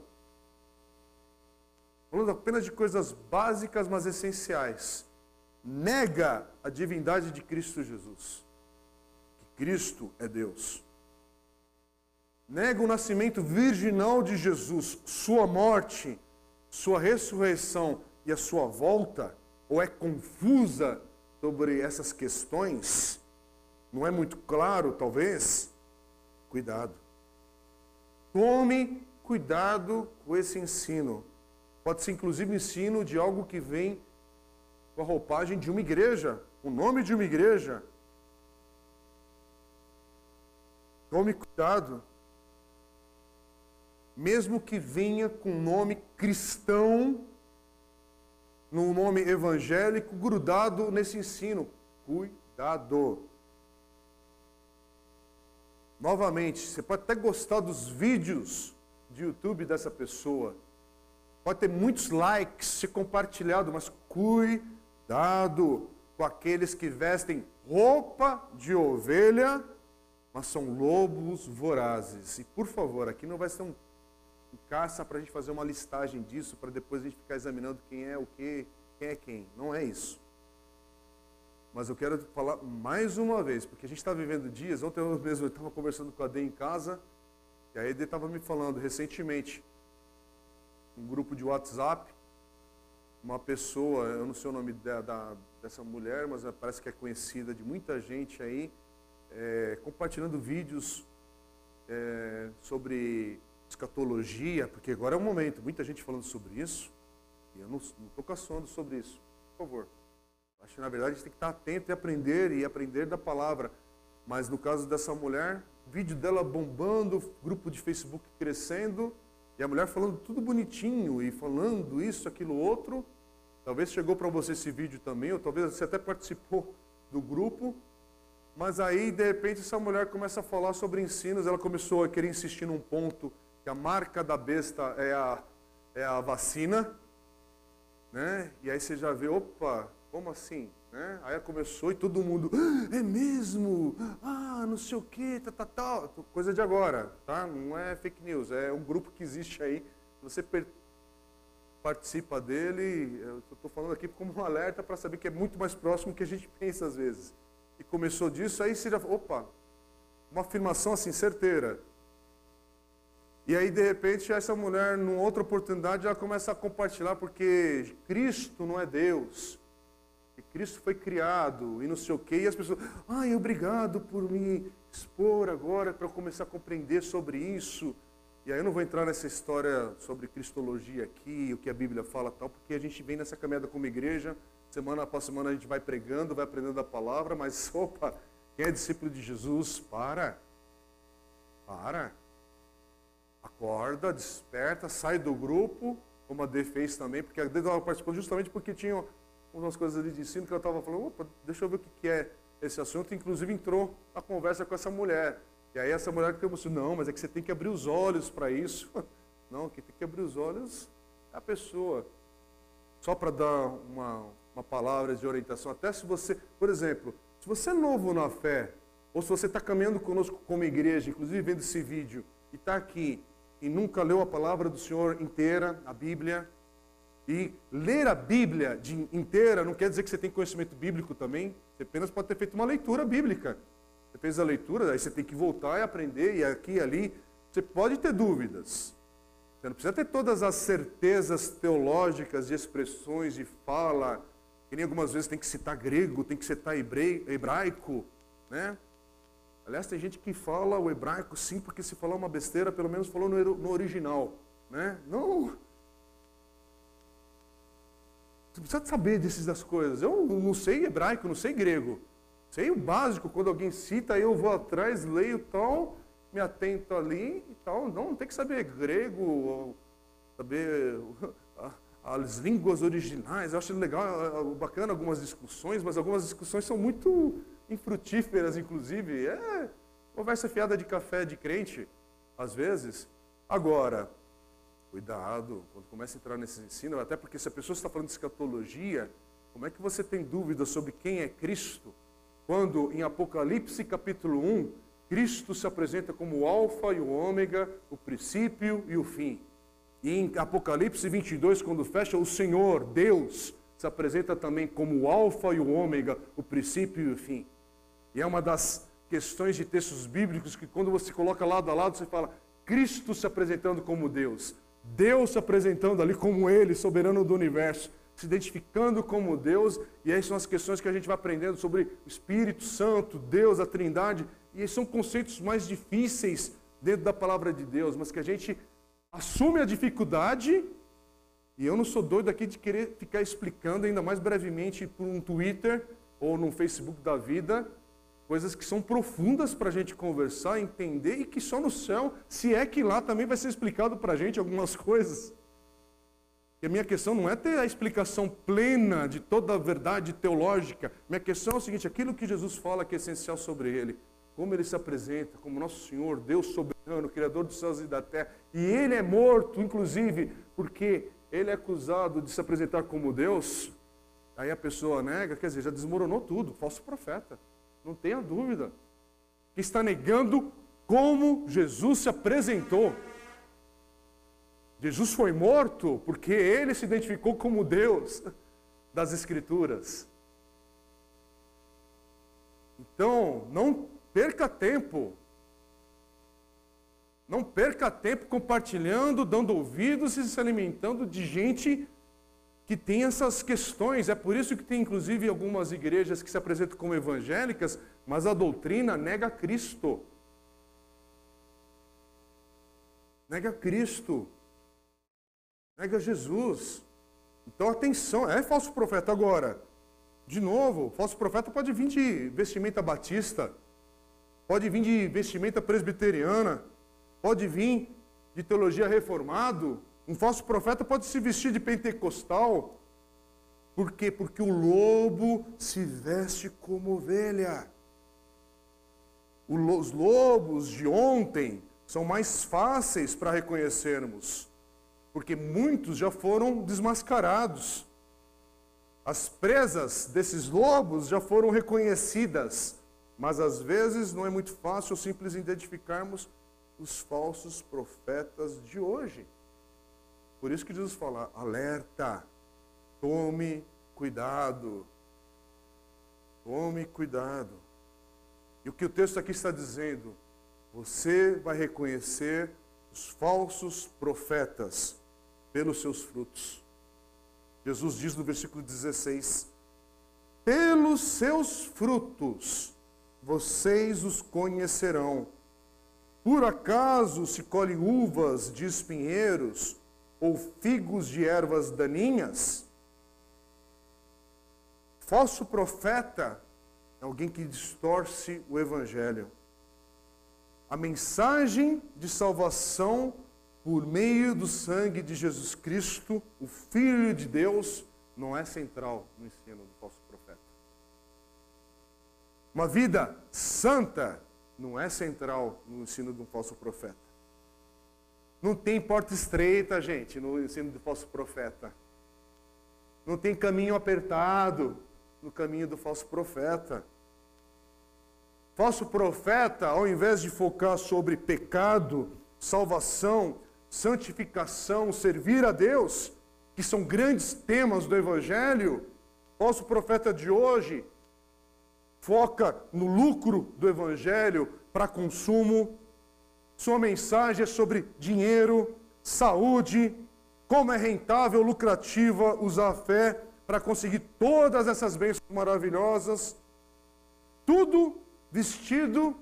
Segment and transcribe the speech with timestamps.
[2.09, 5.05] falando apenas de coisas básicas, mas essenciais,
[5.63, 8.45] nega a divindade de Cristo Jesus,
[9.37, 10.83] que Cristo é Deus,
[12.47, 16.19] nega o nascimento virginal de Jesus, sua morte,
[16.69, 19.37] sua ressurreição e a sua volta,
[19.67, 21.01] ou é confusa
[21.39, 23.21] sobre essas questões,
[23.93, 25.71] não é muito claro, talvez,
[26.49, 26.93] cuidado.
[28.33, 31.23] Tome cuidado com esse ensino.
[31.89, 33.99] Pode ser inclusive ensino de algo que vem
[34.95, 37.81] com a roupagem de uma igreja, o nome de uma igreja.
[41.09, 42.03] Tome cuidado
[44.15, 47.25] mesmo que venha com nome cristão,
[48.71, 51.67] no nome evangélico, grudado nesse ensino.
[52.05, 53.23] Cuidado.
[55.99, 58.75] Novamente, você pode até gostar dos vídeos
[59.09, 60.55] de YouTube dessa pessoa.
[61.49, 69.63] Pode ter muitos likes, ser compartilhado, mas cuidado com aqueles que vestem roupa de ovelha,
[70.31, 72.37] mas são lobos vorazes.
[72.37, 73.73] E por favor, aqui não vai ser um
[74.53, 77.79] em caça para a gente fazer uma listagem disso, para depois a gente ficar examinando
[77.89, 78.67] quem é o que,
[78.99, 79.47] quem é quem.
[79.57, 80.21] Não é isso.
[81.73, 84.83] Mas eu quero falar mais uma vez, porque a gente está vivendo dias.
[84.83, 86.99] Ontem eu mesmo estava conversando com a Dê em casa,
[87.73, 89.63] e a Ede estava me falando recentemente,
[90.99, 92.13] um grupo de WhatsApp,
[93.23, 96.91] uma pessoa, eu não sei o nome da, da, dessa mulher, mas parece que é
[96.91, 98.71] conhecida de muita gente aí,
[99.31, 101.05] é, compartilhando vídeos
[101.87, 103.39] é, sobre
[103.69, 106.91] escatologia, porque agora é o momento, muita gente falando sobre isso,
[107.55, 109.21] e eu não estou caçando sobre isso,
[109.57, 109.87] por favor.
[110.61, 113.17] Acho que na verdade a gente tem que estar atento e aprender, e aprender da
[113.17, 113.71] palavra.
[114.27, 119.13] Mas no caso dessa mulher, vídeo dela bombando, grupo de Facebook crescendo,
[119.59, 123.05] e a mulher falando tudo bonitinho, e falando isso, aquilo, outro.
[123.65, 126.73] Talvez chegou para você esse vídeo também, ou talvez você até participou
[127.11, 127.75] do grupo,
[128.55, 132.29] mas aí, de repente, essa mulher começa a falar sobre ensinos, ela começou a querer
[132.29, 135.43] insistir num ponto que a marca da besta é a,
[135.93, 136.97] é a vacina,
[138.13, 138.51] né?
[138.63, 140.69] E aí você já vê, opa, como assim?
[140.91, 141.19] Né?
[141.23, 143.95] Aí começou e todo mundo, ah, é mesmo?
[144.21, 146.09] Ah, não sei o que, tá, tá, tá.
[146.33, 147.45] Coisa de agora, tá?
[147.45, 149.85] Não é fake news, é um grupo que existe aí.
[150.23, 150.43] Você
[151.83, 155.75] participa dele, eu estou falando aqui como um alerta para saber que é muito mais
[155.75, 157.33] próximo do que a gente pensa às vezes.
[157.77, 159.45] E começou disso, aí você já, opa,
[160.31, 161.79] uma afirmação assim, certeira.
[163.47, 168.65] E aí, de repente, essa mulher, numa outra oportunidade, ela começa a compartilhar, porque Cristo
[168.65, 169.58] não é Deus.
[170.39, 172.37] E Cristo foi criado e não sei o quê.
[172.37, 172.79] E as pessoas,
[173.09, 177.93] ai, obrigado por me expor agora para começar a compreender sobre isso.
[178.45, 182.05] E aí eu não vou entrar nessa história sobre cristologia aqui, o que a Bíblia
[182.05, 184.35] fala tal, porque a gente vem nessa caminhada como igreja,
[184.71, 188.15] semana após semana a gente vai pregando, vai aprendendo a palavra, mas opa,
[188.55, 190.39] quem é discípulo de Jesus, para.
[191.67, 192.13] Para.
[193.43, 195.97] Acorda, desperta, sai do grupo,
[196.29, 199.03] como a D fez também, porque a D participando justamente porque tinha
[199.53, 202.07] umas coisas ali de ensino que eu estava falando, opa, deixa eu ver o que,
[202.07, 202.29] é
[202.61, 203.13] esse assunto.
[203.13, 205.39] Inclusive entrou a conversa com essa mulher.
[205.73, 207.87] E aí essa mulher que assim, não, mas é que você tem que abrir os
[207.87, 208.91] olhos para isso.
[209.49, 210.87] Não, quem tem que abrir os olhos
[211.33, 212.05] é a pessoa.
[213.01, 217.71] Só para dar uma, uma palavra de orientação, até se você, por exemplo, se você
[217.71, 218.71] é novo na fé,
[219.11, 223.23] ou se você está caminhando conosco como igreja, inclusive vendo esse vídeo, e está aqui
[223.61, 226.47] e nunca leu a palavra do Senhor inteira, a Bíblia,
[227.29, 231.55] e ler a Bíblia de, inteira não quer dizer que você tem conhecimento bíblico também,
[231.77, 233.55] você apenas pode ter feito uma leitura bíblica.
[234.11, 237.13] Você fez a leitura, aí você tem que voltar e aprender, e aqui e ali.
[237.51, 238.95] Você pode ter dúvidas.
[239.61, 244.25] Você não precisa ter todas as certezas teológicas de expressões, de fala,
[244.67, 248.05] que nem algumas vezes tem que citar grego, tem que citar hebraico,
[248.49, 248.75] né?
[249.67, 253.07] Aliás, tem gente que fala o hebraico sim, porque se falar uma besteira, pelo menos
[253.07, 254.33] falou no, original.
[254.71, 254.97] Né?
[255.05, 255.55] Não.
[258.51, 260.01] Você precisa saber dessas das coisas.
[260.01, 261.99] Eu não sei hebraico, não sei grego.
[262.49, 265.97] Sei o básico, quando alguém cita, eu vou atrás, leio tal,
[266.33, 267.87] me atento ali e tal.
[267.89, 269.75] Não, não tem que saber grego,
[270.35, 270.99] saber
[272.03, 273.53] as línguas originais.
[273.53, 277.35] Eu acho legal, bacana algumas discussões, mas algumas discussões são muito
[277.69, 279.27] infrutíferas, inclusive.
[279.27, 279.69] É
[280.15, 281.87] conversa fiada de café de crente,
[282.37, 283.07] às vezes.
[283.47, 284.09] Agora,
[284.91, 288.13] cuidado, quando começa a entrar nesse ensino, até porque se a pessoa está falando de
[288.13, 289.09] escatologia,
[289.53, 291.93] como é que você tem dúvida sobre quem é Cristo?
[292.47, 294.71] Quando em Apocalipse capítulo 1,
[295.09, 299.39] Cristo se apresenta como o Alfa e o Ômega, o princípio e o fim.
[300.01, 305.53] E em Apocalipse 22, quando fecha, o Senhor, Deus, se apresenta também como o Alfa
[305.53, 307.45] e o Ômega, o princípio e o fim.
[308.13, 311.97] E é uma das questões de textos bíblicos que, quando você coloca lado a lado,
[311.97, 312.33] você fala
[312.65, 314.55] Cristo se apresentando como Deus,
[314.95, 320.21] Deus se apresentando ali como Ele, soberano do universo se identificando como Deus, e aí
[320.21, 324.25] são as questões que a gente vai aprendendo sobre o Espírito Santo, Deus, a Trindade,
[324.53, 328.57] e são conceitos mais difíceis dentro da palavra de Deus, mas que a gente
[329.09, 330.65] assume a dificuldade,
[331.57, 335.21] e eu não sou doido aqui de querer ficar explicando ainda mais brevemente por um
[335.21, 335.85] Twitter
[336.19, 337.65] ou no Facebook da vida,
[338.29, 342.53] coisas que são profundas para a gente conversar, entender, e que só no céu, se
[342.53, 345.33] é que lá também vai ser explicado para a gente algumas coisas.
[346.61, 350.91] E a minha questão não é ter a explicação plena de toda a verdade teológica.
[351.09, 353.97] Minha questão é o seguinte: aquilo que Jesus fala que é essencial sobre ele,
[354.35, 358.29] como ele se apresenta como nosso Senhor, Deus soberano, Criador dos céus e da terra,
[358.53, 363.71] e ele é morto, inclusive, porque ele é acusado de se apresentar como Deus.
[364.37, 367.39] Aí a pessoa nega, quer dizer, já desmoronou tudo, falso profeta,
[367.89, 368.71] não tenha dúvida.
[369.55, 370.53] Que está negando
[370.85, 372.95] como Jesus se apresentou.
[374.79, 378.23] Jesus foi morto porque ele se identificou como Deus
[378.93, 380.07] das Escrituras.
[382.79, 385.13] Então, não perca tempo.
[387.27, 391.87] Não perca tempo compartilhando, dando ouvidos e se alimentando de gente
[392.69, 394.09] que tem essas questões.
[394.09, 398.33] É por isso que tem, inclusive, algumas igrejas que se apresentam como evangélicas, mas a
[398.35, 400.01] doutrina nega Cristo.
[403.27, 404.27] Nega Cristo
[405.75, 406.83] nega Jesus.
[407.47, 409.59] Então atenção, é falso profeta agora.
[410.27, 413.51] De novo, falso profeta pode vir de vestimenta batista,
[414.47, 416.63] pode vir de vestimenta presbiteriana,
[417.19, 417.89] pode vir
[418.35, 419.81] de teologia reformado.
[420.09, 422.75] Um falso profeta pode se vestir de pentecostal.
[423.75, 424.11] Por quê?
[424.11, 427.65] Porque o lobo se veste como ovelha.
[429.47, 434.49] Os lobos de ontem são mais fáceis para reconhecermos
[435.13, 437.85] porque muitos já foram desmascarados.
[439.03, 442.75] As presas desses lobos já foram reconhecidas,
[443.17, 446.29] mas às vezes não é muito fácil simples identificarmos
[446.77, 449.25] os falsos profetas de hoje.
[450.39, 452.25] Por isso que Jesus fala: alerta,
[453.01, 453.63] tome
[453.95, 454.85] cuidado.
[456.43, 457.53] Tome cuidado.
[458.63, 460.15] E o que o texto aqui está dizendo?
[460.73, 462.51] Você vai reconhecer
[462.91, 464.95] os falsos profetas
[465.51, 466.63] pelos seus frutos.
[467.65, 469.47] Jesus diz no versículo 16:
[470.45, 472.73] Pelos seus frutos
[473.21, 475.27] vocês os conhecerão.
[476.23, 479.75] Por acaso se colhem uvas de espinheiros
[480.19, 482.65] ou figos de ervas daninhas?
[484.99, 486.39] Falso profeta
[487.01, 489.31] é alguém que distorce o evangelho.
[490.69, 493.13] A mensagem de salvação
[493.63, 497.83] por meio do sangue de Jesus Cristo, o Filho de Deus,
[498.15, 500.39] não é central no ensino do falso profeta.
[502.53, 504.21] Uma vida santa
[504.57, 507.08] não é central no ensino do falso profeta.
[508.41, 511.73] Não tem porta estreita, gente, no ensino do falso profeta.
[513.05, 514.77] Não tem caminho apertado
[515.21, 516.83] no caminho do falso profeta.
[518.55, 523.37] Falso profeta, ao invés de focar sobre pecado, salvação,
[523.69, 526.11] santificação, servir a Deus,
[526.55, 528.85] que são grandes temas do Evangelho,
[529.39, 530.85] nosso profeta de hoje
[532.01, 535.77] foca no lucro do Evangelho para consumo.
[536.59, 539.95] Sua mensagem é sobre dinheiro, saúde,
[540.45, 546.35] como é rentável, lucrativa usar a fé para conseguir todas essas bênçãos maravilhosas.
[547.45, 549.15] Tudo vestido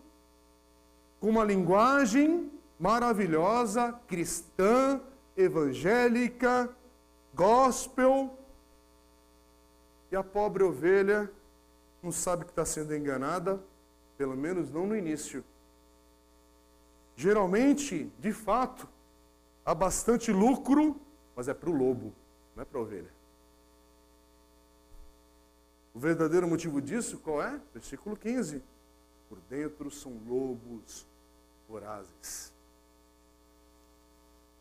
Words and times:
com 1.19 1.29
uma 1.29 1.43
linguagem 1.43 2.51
maravilhosa, 2.79 3.93
cristã, 4.07 4.99
evangélica, 5.37 6.75
gospel. 7.35 8.35
E 10.11 10.15
a 10.15 10.23
pobre 10.23 10.63
ovelha 10.63 11.31
não 12.01 12.11
sabe 12.11 12.45
que 12.45 12.51
está 12.51 12.65
sendo 12.65 12.95
enganada, 12.95 13.61
pelo 14.17 14.35
menos 14.35 14.71
não 14.71 14.87
no 14.87 14.95
início. 14.95 15.43
Geralmente, 17.17 18.11
de 18.19 18.31
fato, 18.31 18.87
há 19.65 19.73
bastante 19.73 20.31
lucro, 20.31 20.95
mas 21.35 21.47
é 21.47 21.53
para 21.53 21.67
o 21.67 21.73
lobo, 21.75 22.13
não 22.55 22.61
é 22.61 22.65
para 22.65 22.77
a 22.77 22.83
ovelha. 22.83 23.11
O 25.95 25.99
verdadeiro 25.99 26.47
motivo 26.47 26.79
disso 26.79 27.17
qual 27.17 27.41
é? 27.41 27.59
Versículo 27.73 28.15
15. 28.15 28.61
Por 29.27 29.39
dentro 29.49 29.89
são 29.89 30.13
lobos 30.27 31.07
vorazes. 31.67 32.53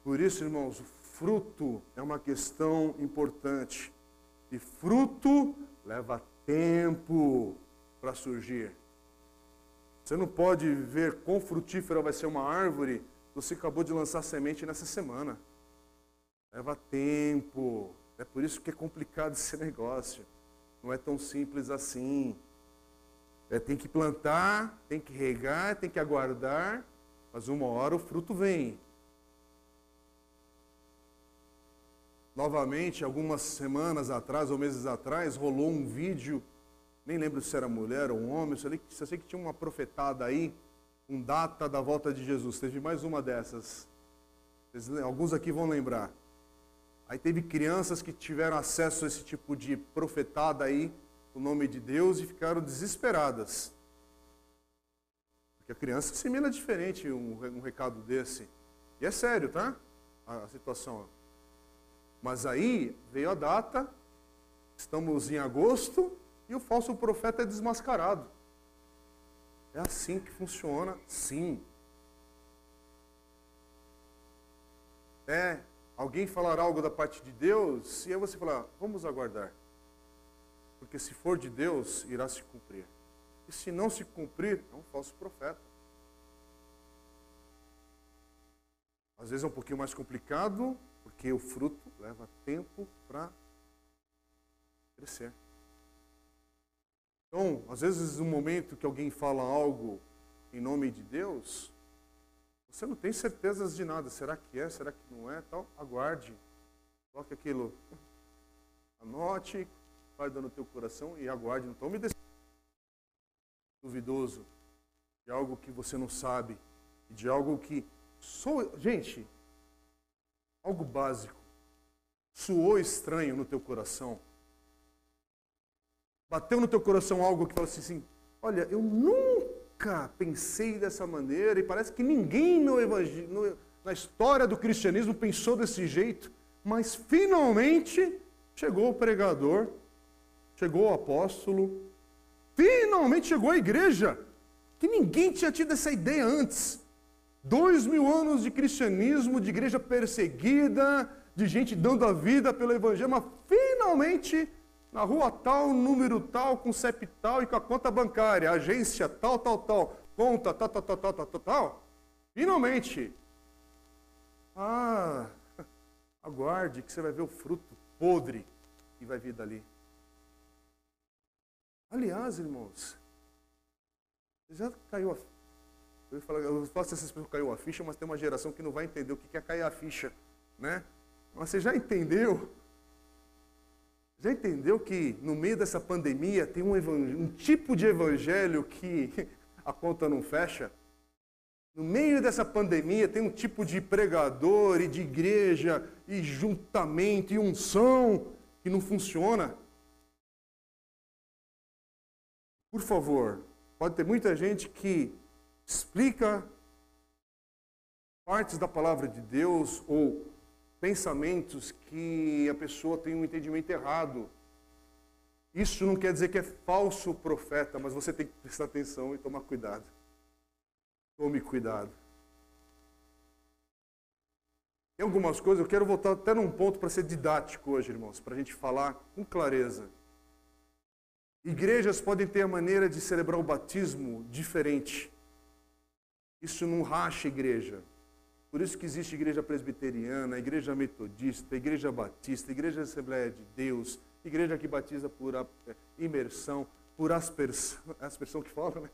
Por 0.02 0.18
isso, 0.18 0.42
irmãos, 0.42 0.80
o 0.80 0.84
fruto 0.84 1.82
é 1.94 2.00
uma 2.00 2.18
questão 2.18 2.94
importante. 2.98 3.92
E 4.50 4.58
fruto 4.58 5.54
leva 5.84 6.22
tempo 6.46 7.54
para 8.00 8.14
surgir. 8.14 8.72
Você 10.06 10.16
não 10.16 10.28
pode 10.28 10.72
ver 10.72 11.16
quão 11.24 11.40
frutífera 11.40 12.00
vai 12.00 12.12
ser 12.12 12.26
uma 12.26 12.44
árvore 12.44 13.04
você 13.34 13.54
acabou 13.54 13.82
de 13.82 13.92
lançar 13.92 14.22
semente 14.22 14.64
nessa 14.64 14.86
semana. 14.86 15.36
Leva 16.52 16.76
tempo. 16.76 17.90
É 18.16 18.24
por 18.24 18.44
isso 18.44 18.60
que 18.60 18.70
é 18.70 18.72
complicado 18.72 19.32
esse 19.34 19.56
negócio. 19.56 20.24
Não 20.80 20.92
é 20.92 20.96
tão 20.96 21.18
simples 21.18 21.70
assim. 21.70 22.36
É, 23.50 23.58
tem 23.58 23.76
que 23.76 23.88
plantar, 23.88 24.80
tem 24.88 25.00
que 25.00 25.12
regar, 25.12 25.74
tem 25.74 25.90
que 25.90 25.98
aguardar, 25.98 26.84
mas 27.32 27.48
uma 27.48 27.66
hora 27.66 27.96
o 27.96 27.98
fruto 27.98 28.32
vem. 28.32 28.78
Novamente, 32.36 33.02
algumas 33.02 33.42
semanas 33.42 34.08
atrás 34.08 34.52
ou 34.52 34.58
meses 34.58 34.86
atrás, 34.86 35.34
rolou 35.34 35.68
um 35.68 35.84
vídeo, 35.84 36.40
nem 37.06 37.16
lembro 37.16 37.40
se 37.40 37.56
era 37.56 37.68
mulher 37.68 38.10
ou 38.10 38.28
homem, 38.28 38.58
só 38.58 39.06
sei 39.06 39.16
que 39.16 39.26
tinha 39.26 39.40
uma 39.40 39.54
profetada 39.54 40.24
aí, 40.24 40.52
um 41.08 41.22
data 41.22 41.68
da 41.68 41.80
volta 41.80 42.12
de 42.12 42.24
Jesus. 42.24 42.58
Teve 42.58 42.80
mais 42.80 43.04
uma 43.04 43.22
dessas. 43.22 43.86
Alguns 45.04 45.32
aqui 45.32 45.52
vão 45.52 45.68
lembrar. 45.68 46.10
Aí 47.08 47.16
teve 47.16 47.40
crianças 47.40 48.02
que 48.02 48.12
tiveram 48.12 48.56
acesso 48.56 49.04
a 49.04 49.08
esse 49.08 49.22
tipo 49.22 49.54
de 49.54 49.76
profetada 49.76 50.64
aí, 50.64 50.92
o 51.32 51.38
nome 51.38 51.68
de 51.68 51.78
Deus, 51.78 52.18
e 52.18 52.26
ficaram 52.26 52.60
desesperadas. 52.60 53.72
Porque 55.58 55.70
a 55.70 55.74
criança 55.76 56.12
assimila 56.12 56.50
diferente 56.50 57.08
um, 57.10 57.38
um 57.40 57.60
recado 57.60 58.00
desse. 58.02 58.48
E 59.00 59.06
é 59.06 59.10
sério, 59.12 59.48
tá? 59.48 59.76
A, 60.26 60.38
a 60.38 60.48
situação. 60.48 61.06
Mas 62.20 62.44
aí 62.44 62.96
veio 63.12 63.30
a 63.30 63.34
data, 63.34 63.88
estamos 64.76 65.30
em 65.30 65.38
agosto, 65.38 66.12
e 66.48 66.54
o 66.54 66.60
falso 66.60 66.94
profeta 66.94 67.42
é 67.42 67.46
desmascarado. 67.46 68.30
É 69.74 69.80
assim 69.80 70.20
que 70.20 70.30
funciona, 70.30 70.96
sim. 71.06 71.62
É 75.26 75.60
alguém 75.96 76.26
falar 76.26 76.58
algo 76.58 76.80
da 76.80 76.90
parte 76.90 77.22
de 77.22 77.32
Deus, 77.32 78.06
e 78.06 78.12
aí 78.12 78.18
você 78.18 78.38
falar, 78.38 78.64
vamos 78.80 79.04
aguardar. 79.04 79.52
Porque 80.78 80.98
se 80.98 81.12
for 81.14 81.36
de 81.36 81.50
Deus, 81.50 82.04
irá 82.04 82.28
se 82.28 82.42
cumprir. 82.44 82.86
E 83.48 83.52
se 83.52 83.72
não 83.72 83.90
se 83.90 84.04
cumprir, 84.04 84.62
é 84.72 84.76
um 84.76 84.82
falso 84.84 85.14
profeta. 85.14 85.60
Às 89.18 89.30
vezes 89.30 89.44
é 89.44 89.46
um 89.46 89.50
pouquinho 89.50 89.78
mais 89.78 89.94
complicado, 89.94 90.76
porque 91.02 91.32
o 91.32 91.38
fruto 91.38 91.90
leva 91.98 92.28
tempo 92.44 92.86
para 93.08 93.30
crescer. 94.96 95.32
Então, 97.38 97.62
às 97.68 97.82
vezes, 97.82 98.16
no 98.16 98.24
momento 98.24 98.78
que 98.78 98.86
alguém 98.86 99.10
fala 99.10 99.42
algo 99.42 100.00
em 100.54 100.58
nome 100.58 100.90
de 100.90 101.02
Deus, 101.02 101.70
você 102.70 102.86
não 102.86 102.96
tem 102.96 103.12
certezas 103.12 103.76
de 103.76 103.84
nada. 103.84 104.08
Será 104.08 104.38
que 104.38 104.58
é? 104.58 104.66
Será 104.70 104.90
que 104.90 104.98
não 105.10 105.30
é? 105.30 105.42
Tal, 105.42 105.66
aguarde. 105.76 106.34
Coloque 107.12 107.34
aquilo. 107.34 107.74
Anote, 109.02 109.68
guarda 110.16 110.40
no 110.40 110.48
teu 110.48 110.64
coração 110.64 111.18
e 111.18 111.28
aguarde. 111.28 111.66
Não 111.66 111.74
tome 111.74 111.98
decisão 111.98 112.18
duvidoso 113.82 114.46
de 115.26 115.30
algo 115.30 115.58
que 115.58 115.70
você 115.70 115.98
não 115.98 116.08
sabe, 116.08 116.56
de 117.10 117.28
algo 117.28 117.58
que 117.58 117.86
sou, 118.18 118.78
gente, 118.78 119.26
algo 120.62 120.86
básico. 120.86 121.36
Soou 122.32 122.78
estranho 122.78 123.36
no 123.36 123.44
teu 123.44 123.60
coração. 123.60 124.18
Bateu 126.28 126.60
no 126.60 126.66
teu 126.66 126.80
coração 126.80 127.22
algo 127.22 127.46
que 127.46 127.54
fala 127.54 127.66
assim, 127.66 128.02
olha, 128.42 128.66
eu 128.70 128.82
nunca 128.82 130.10
pensei 130.18 130.78
dessa 130.78 131.06
maneira 131.06 131.60
e 131.60 131.62
parece 131.62 131.92
que 131.92 132.02
ninguém 132.02 132.60
no 132.60 132.80
no, 133.28 133.56
na 133.84 133.92
história 133.92 134.46
do 134.46 134.56
cristianismo 134.56 135.14
pensou 135.14 135.56
desse 135.56 135.86
jeito, 135.86 136.32
mas 136.64 136.96
finalmente 136.96 138.20
chegou 138.56 138.90
o 138.90 138.94
pregador, 138.94 139.68
chegou 140.56 140.90
o 140.90 140.94
apóstolo, 140.94 141.82
finalmente 142.56 143.28
chegou 143.28 143.52
a 143.52 143.56
igreja, 143.56 144.18
que 144.80 144.88
ninguém 144.88 145.30
tinha 145.30 145.52
tido 145.52 145.72
essa 145.72 145.92
ideia 145.92 146.24
antes. 146.24 146.80
Dois 147.44 147.86
mil 147.86 148.12
anos 148.12 148.42
de 148.42 148.50
cristianismo, 148.50 149.40
de 149.40 149.50
igreja 149.50 149.78
perseguida, 149.78 151.08
de 151.36 151.46
gente 151.46 151.76
dando 151.76 152.04
a 152.04 152.12
vida 152.12 152.52
pelo 152.52 152.72
evangelho, 152.72 153.10
mas 153.10 153.22
finalmente 153.46 154.48
na 154.96 155.04
rua 155.04 155.30
tal, 155.30 155.74
número 155.74 156.18
tal, 156.18 156.56
com 156.56 156.72
CEP 156.72 157.06
tal 157.20 157.42
e 157.42 157.46
com 157.46 157.54
a 157.54 157.60
conta 157.60 157.90
bancária, 157.90 158.50
agência 158.50 159.06
tal, 159.06 159.38
tal, 159.38 159.58
tal, 159.58 159.94
conta 160.16 160.54
tal, 160.54 160.70
tal, 160.70 160.82
tal, 160.82 160.96
tal, 160.96 161.12
tal, 161.12 161.26
tal, 161.26 161.40
tal. 161.40 161.82
Finalmente. 162.32 163.12
Ah, 164.56 165.26
aguarde 166.22 166.80
que 166.80 166.90
você 166.90 167.02
vai 167.02 167.12
ver 167.12 167.20
o 167.20 167.26
fruto 167.26 167.76
podre 167.98 168.46
que 168.98 169.04
vai 169.04 169.18
vir 169.18 169.34
dali. 169.34 169.62
Aliás, 171.90 172.38
irmãos, 172.38 172.98
já 174.48 174.72
caiu 174.90 175.12
a 175.12 175.16
eu, 176.10 176.22
falar, 176.22 176.38
eu 176.38 176.64
faço 176.68 176.94
essa 176.94 177.04
expressão 177.04 177.28
caiu 177.28 177.52
a 177.52 177.56
ficha, 177.58 177.84
mas 177.84 177.96
tem 177.96 178.08
uma 178.08 178.16
geração 178.16 178.50
que 178.50 178.62
não 178.62 178.72
vai 178.72 178.86
entender 178.86 179.12
o 179.12 179.16
que 179.18 179.36
é 179.36 179.42
cair 179.42 179.60
a 179.60 179.70
ficha, 179.70 180.10
né? 180.58 180.82
Mas 181.34 181.50
você 181.50 181.60
já 181.60 181.76
entendeu 181.76 182.50
já 184.18 184.32
entendeu 184.32 184.80
que 184.80 185.16
no 185.20 185.34
meio 185.34 185.56
dessa 185.56 185.78
pandemia 185.78 186.46
tem 186.46 186.62
um, 186.62 186.74
um 186.74 187.28
tipo 187.28 187.76
de 187.76 187.86
evangelho 187.86 188.64
que 188.64 189.28
a 189.64 189.72
conta 189.72 190.08
não 190.08 190.22
fecha? 190.22 190.72
No 191.74 191.84
meio 191.84 192.22
dessa 192.22 192.44
pandemia 192.44 193.06
tem 193.06 193.20
um 193.20 193.30
tipo 193.30 193.64
de 193.64 193.80
pregador 193.80 194.80
e 194.80 194.88
de 194.88 195.02
igreja 195.02 195.86
e 196.08 196.22
juntamento 196.22 197.34
e 197.34 197.38
unção 197.38 198.32
que 198.62 198.70
não 198.70 198.80
funciona? 198.80 199.54
Por 202.70 202.80
favor, 202.80 203.42
pode 203.78 203.94
ter 203.94 204.04
muita 204.04 204.34
gente 204.34 204.68
que 204.68 205.14
explica 205.66 206.42
partes 208.24 208.56
da 208.56 208.66
palavra 208.66 209.06
de 209.06 209.20
Deus 209.20 209.84
ou 209.86 210.26
pensamentos 210.80 211.72
que 211.72 212.48
a 212.48 212.54
pessoa 212.54 212.98
tem 212.98 213.14
um 213.14 213.24
entendimento 213.24 213.70
errado. 213.70 214.28
Isso 215.54 215.86
não 215.86 215.96
quer 215.96 216.12
dizer 216.12 216.28
que 216.28 216.38
é 216.38 216.42
falso 216.42 217.14
profeta, 217.14 217.78
mas 217.78 217.94
você 217.94 218.12
tem 218.12 218.26
que 218.26 218.32
prestar 218.42 218.64
atenção 218.64 219.14
e 219.14 219.18
tomar 219.18 219.40
cuidado. 219.40 219.84
Tome 221.16 221.40
cuidado. 221.40 221.90
Tem 224.96 225.04
algumas 225.04 225.40
coisas, 225.40 225.62
eu 225.62 225.68
quero 225.68 225.84
voltar 225.84 226.12
até 226.12 226.32
num 226.32 226.50
ponto 226.50 226.78
para 226.78 226.88
ser 226.88 227.02
didático 227.02 227.72
hoje, 227.72 227.90
irmãos, 227.90 228.18
para 228.18 228.34
a 228.34 228.36
gente 228.36 228.54
falar 228.54 228.94
com 229.14 229.24
clareza. 229.24 229.90
Igrejas 231.44 232.00
podem 232.00 232.26
ter 232.26 232.42
a 232.42 232.48
maneira 232.48 232.88
de 232.88 233.00
celebrar 233.00 233.38
o 233.38 233.42
batismo 233.42 234.24
diferente. 234.30 235.12
Isso 236.40 236.66
não 236.66 236.82
racha 236.82 237.28
a 237.28 237.30
igreja. 237.30 237.82
Por 238.50 238.60
isso 238.60 238.78
que 238.78 238.86
existe 238.86 239.14
igreja 239.14 239.42
presbiteriana, 239.42 240.38
igreja 240.38 240.74
metodista, 240.74 241.56
igreja 241.56 241.90
batista, 241.92 242.50
igreja 242.50 242.82
Assembleia 242.82 243.30
de 243.30 243.42
Deus, 243.54 243.98
igreja 244.24 244.56
que 244.56 244.68
batiza 244.68 245.08
por 245.08 245.34
é, 245.34 245.46
imersão, 245.98 246.66
por 246.96 247.12
aspersão, 247.12 247.80
aspersão 248.00 248.42
que 248.42 248.50
fala, 248.50 248.80
né? 248.80 248.90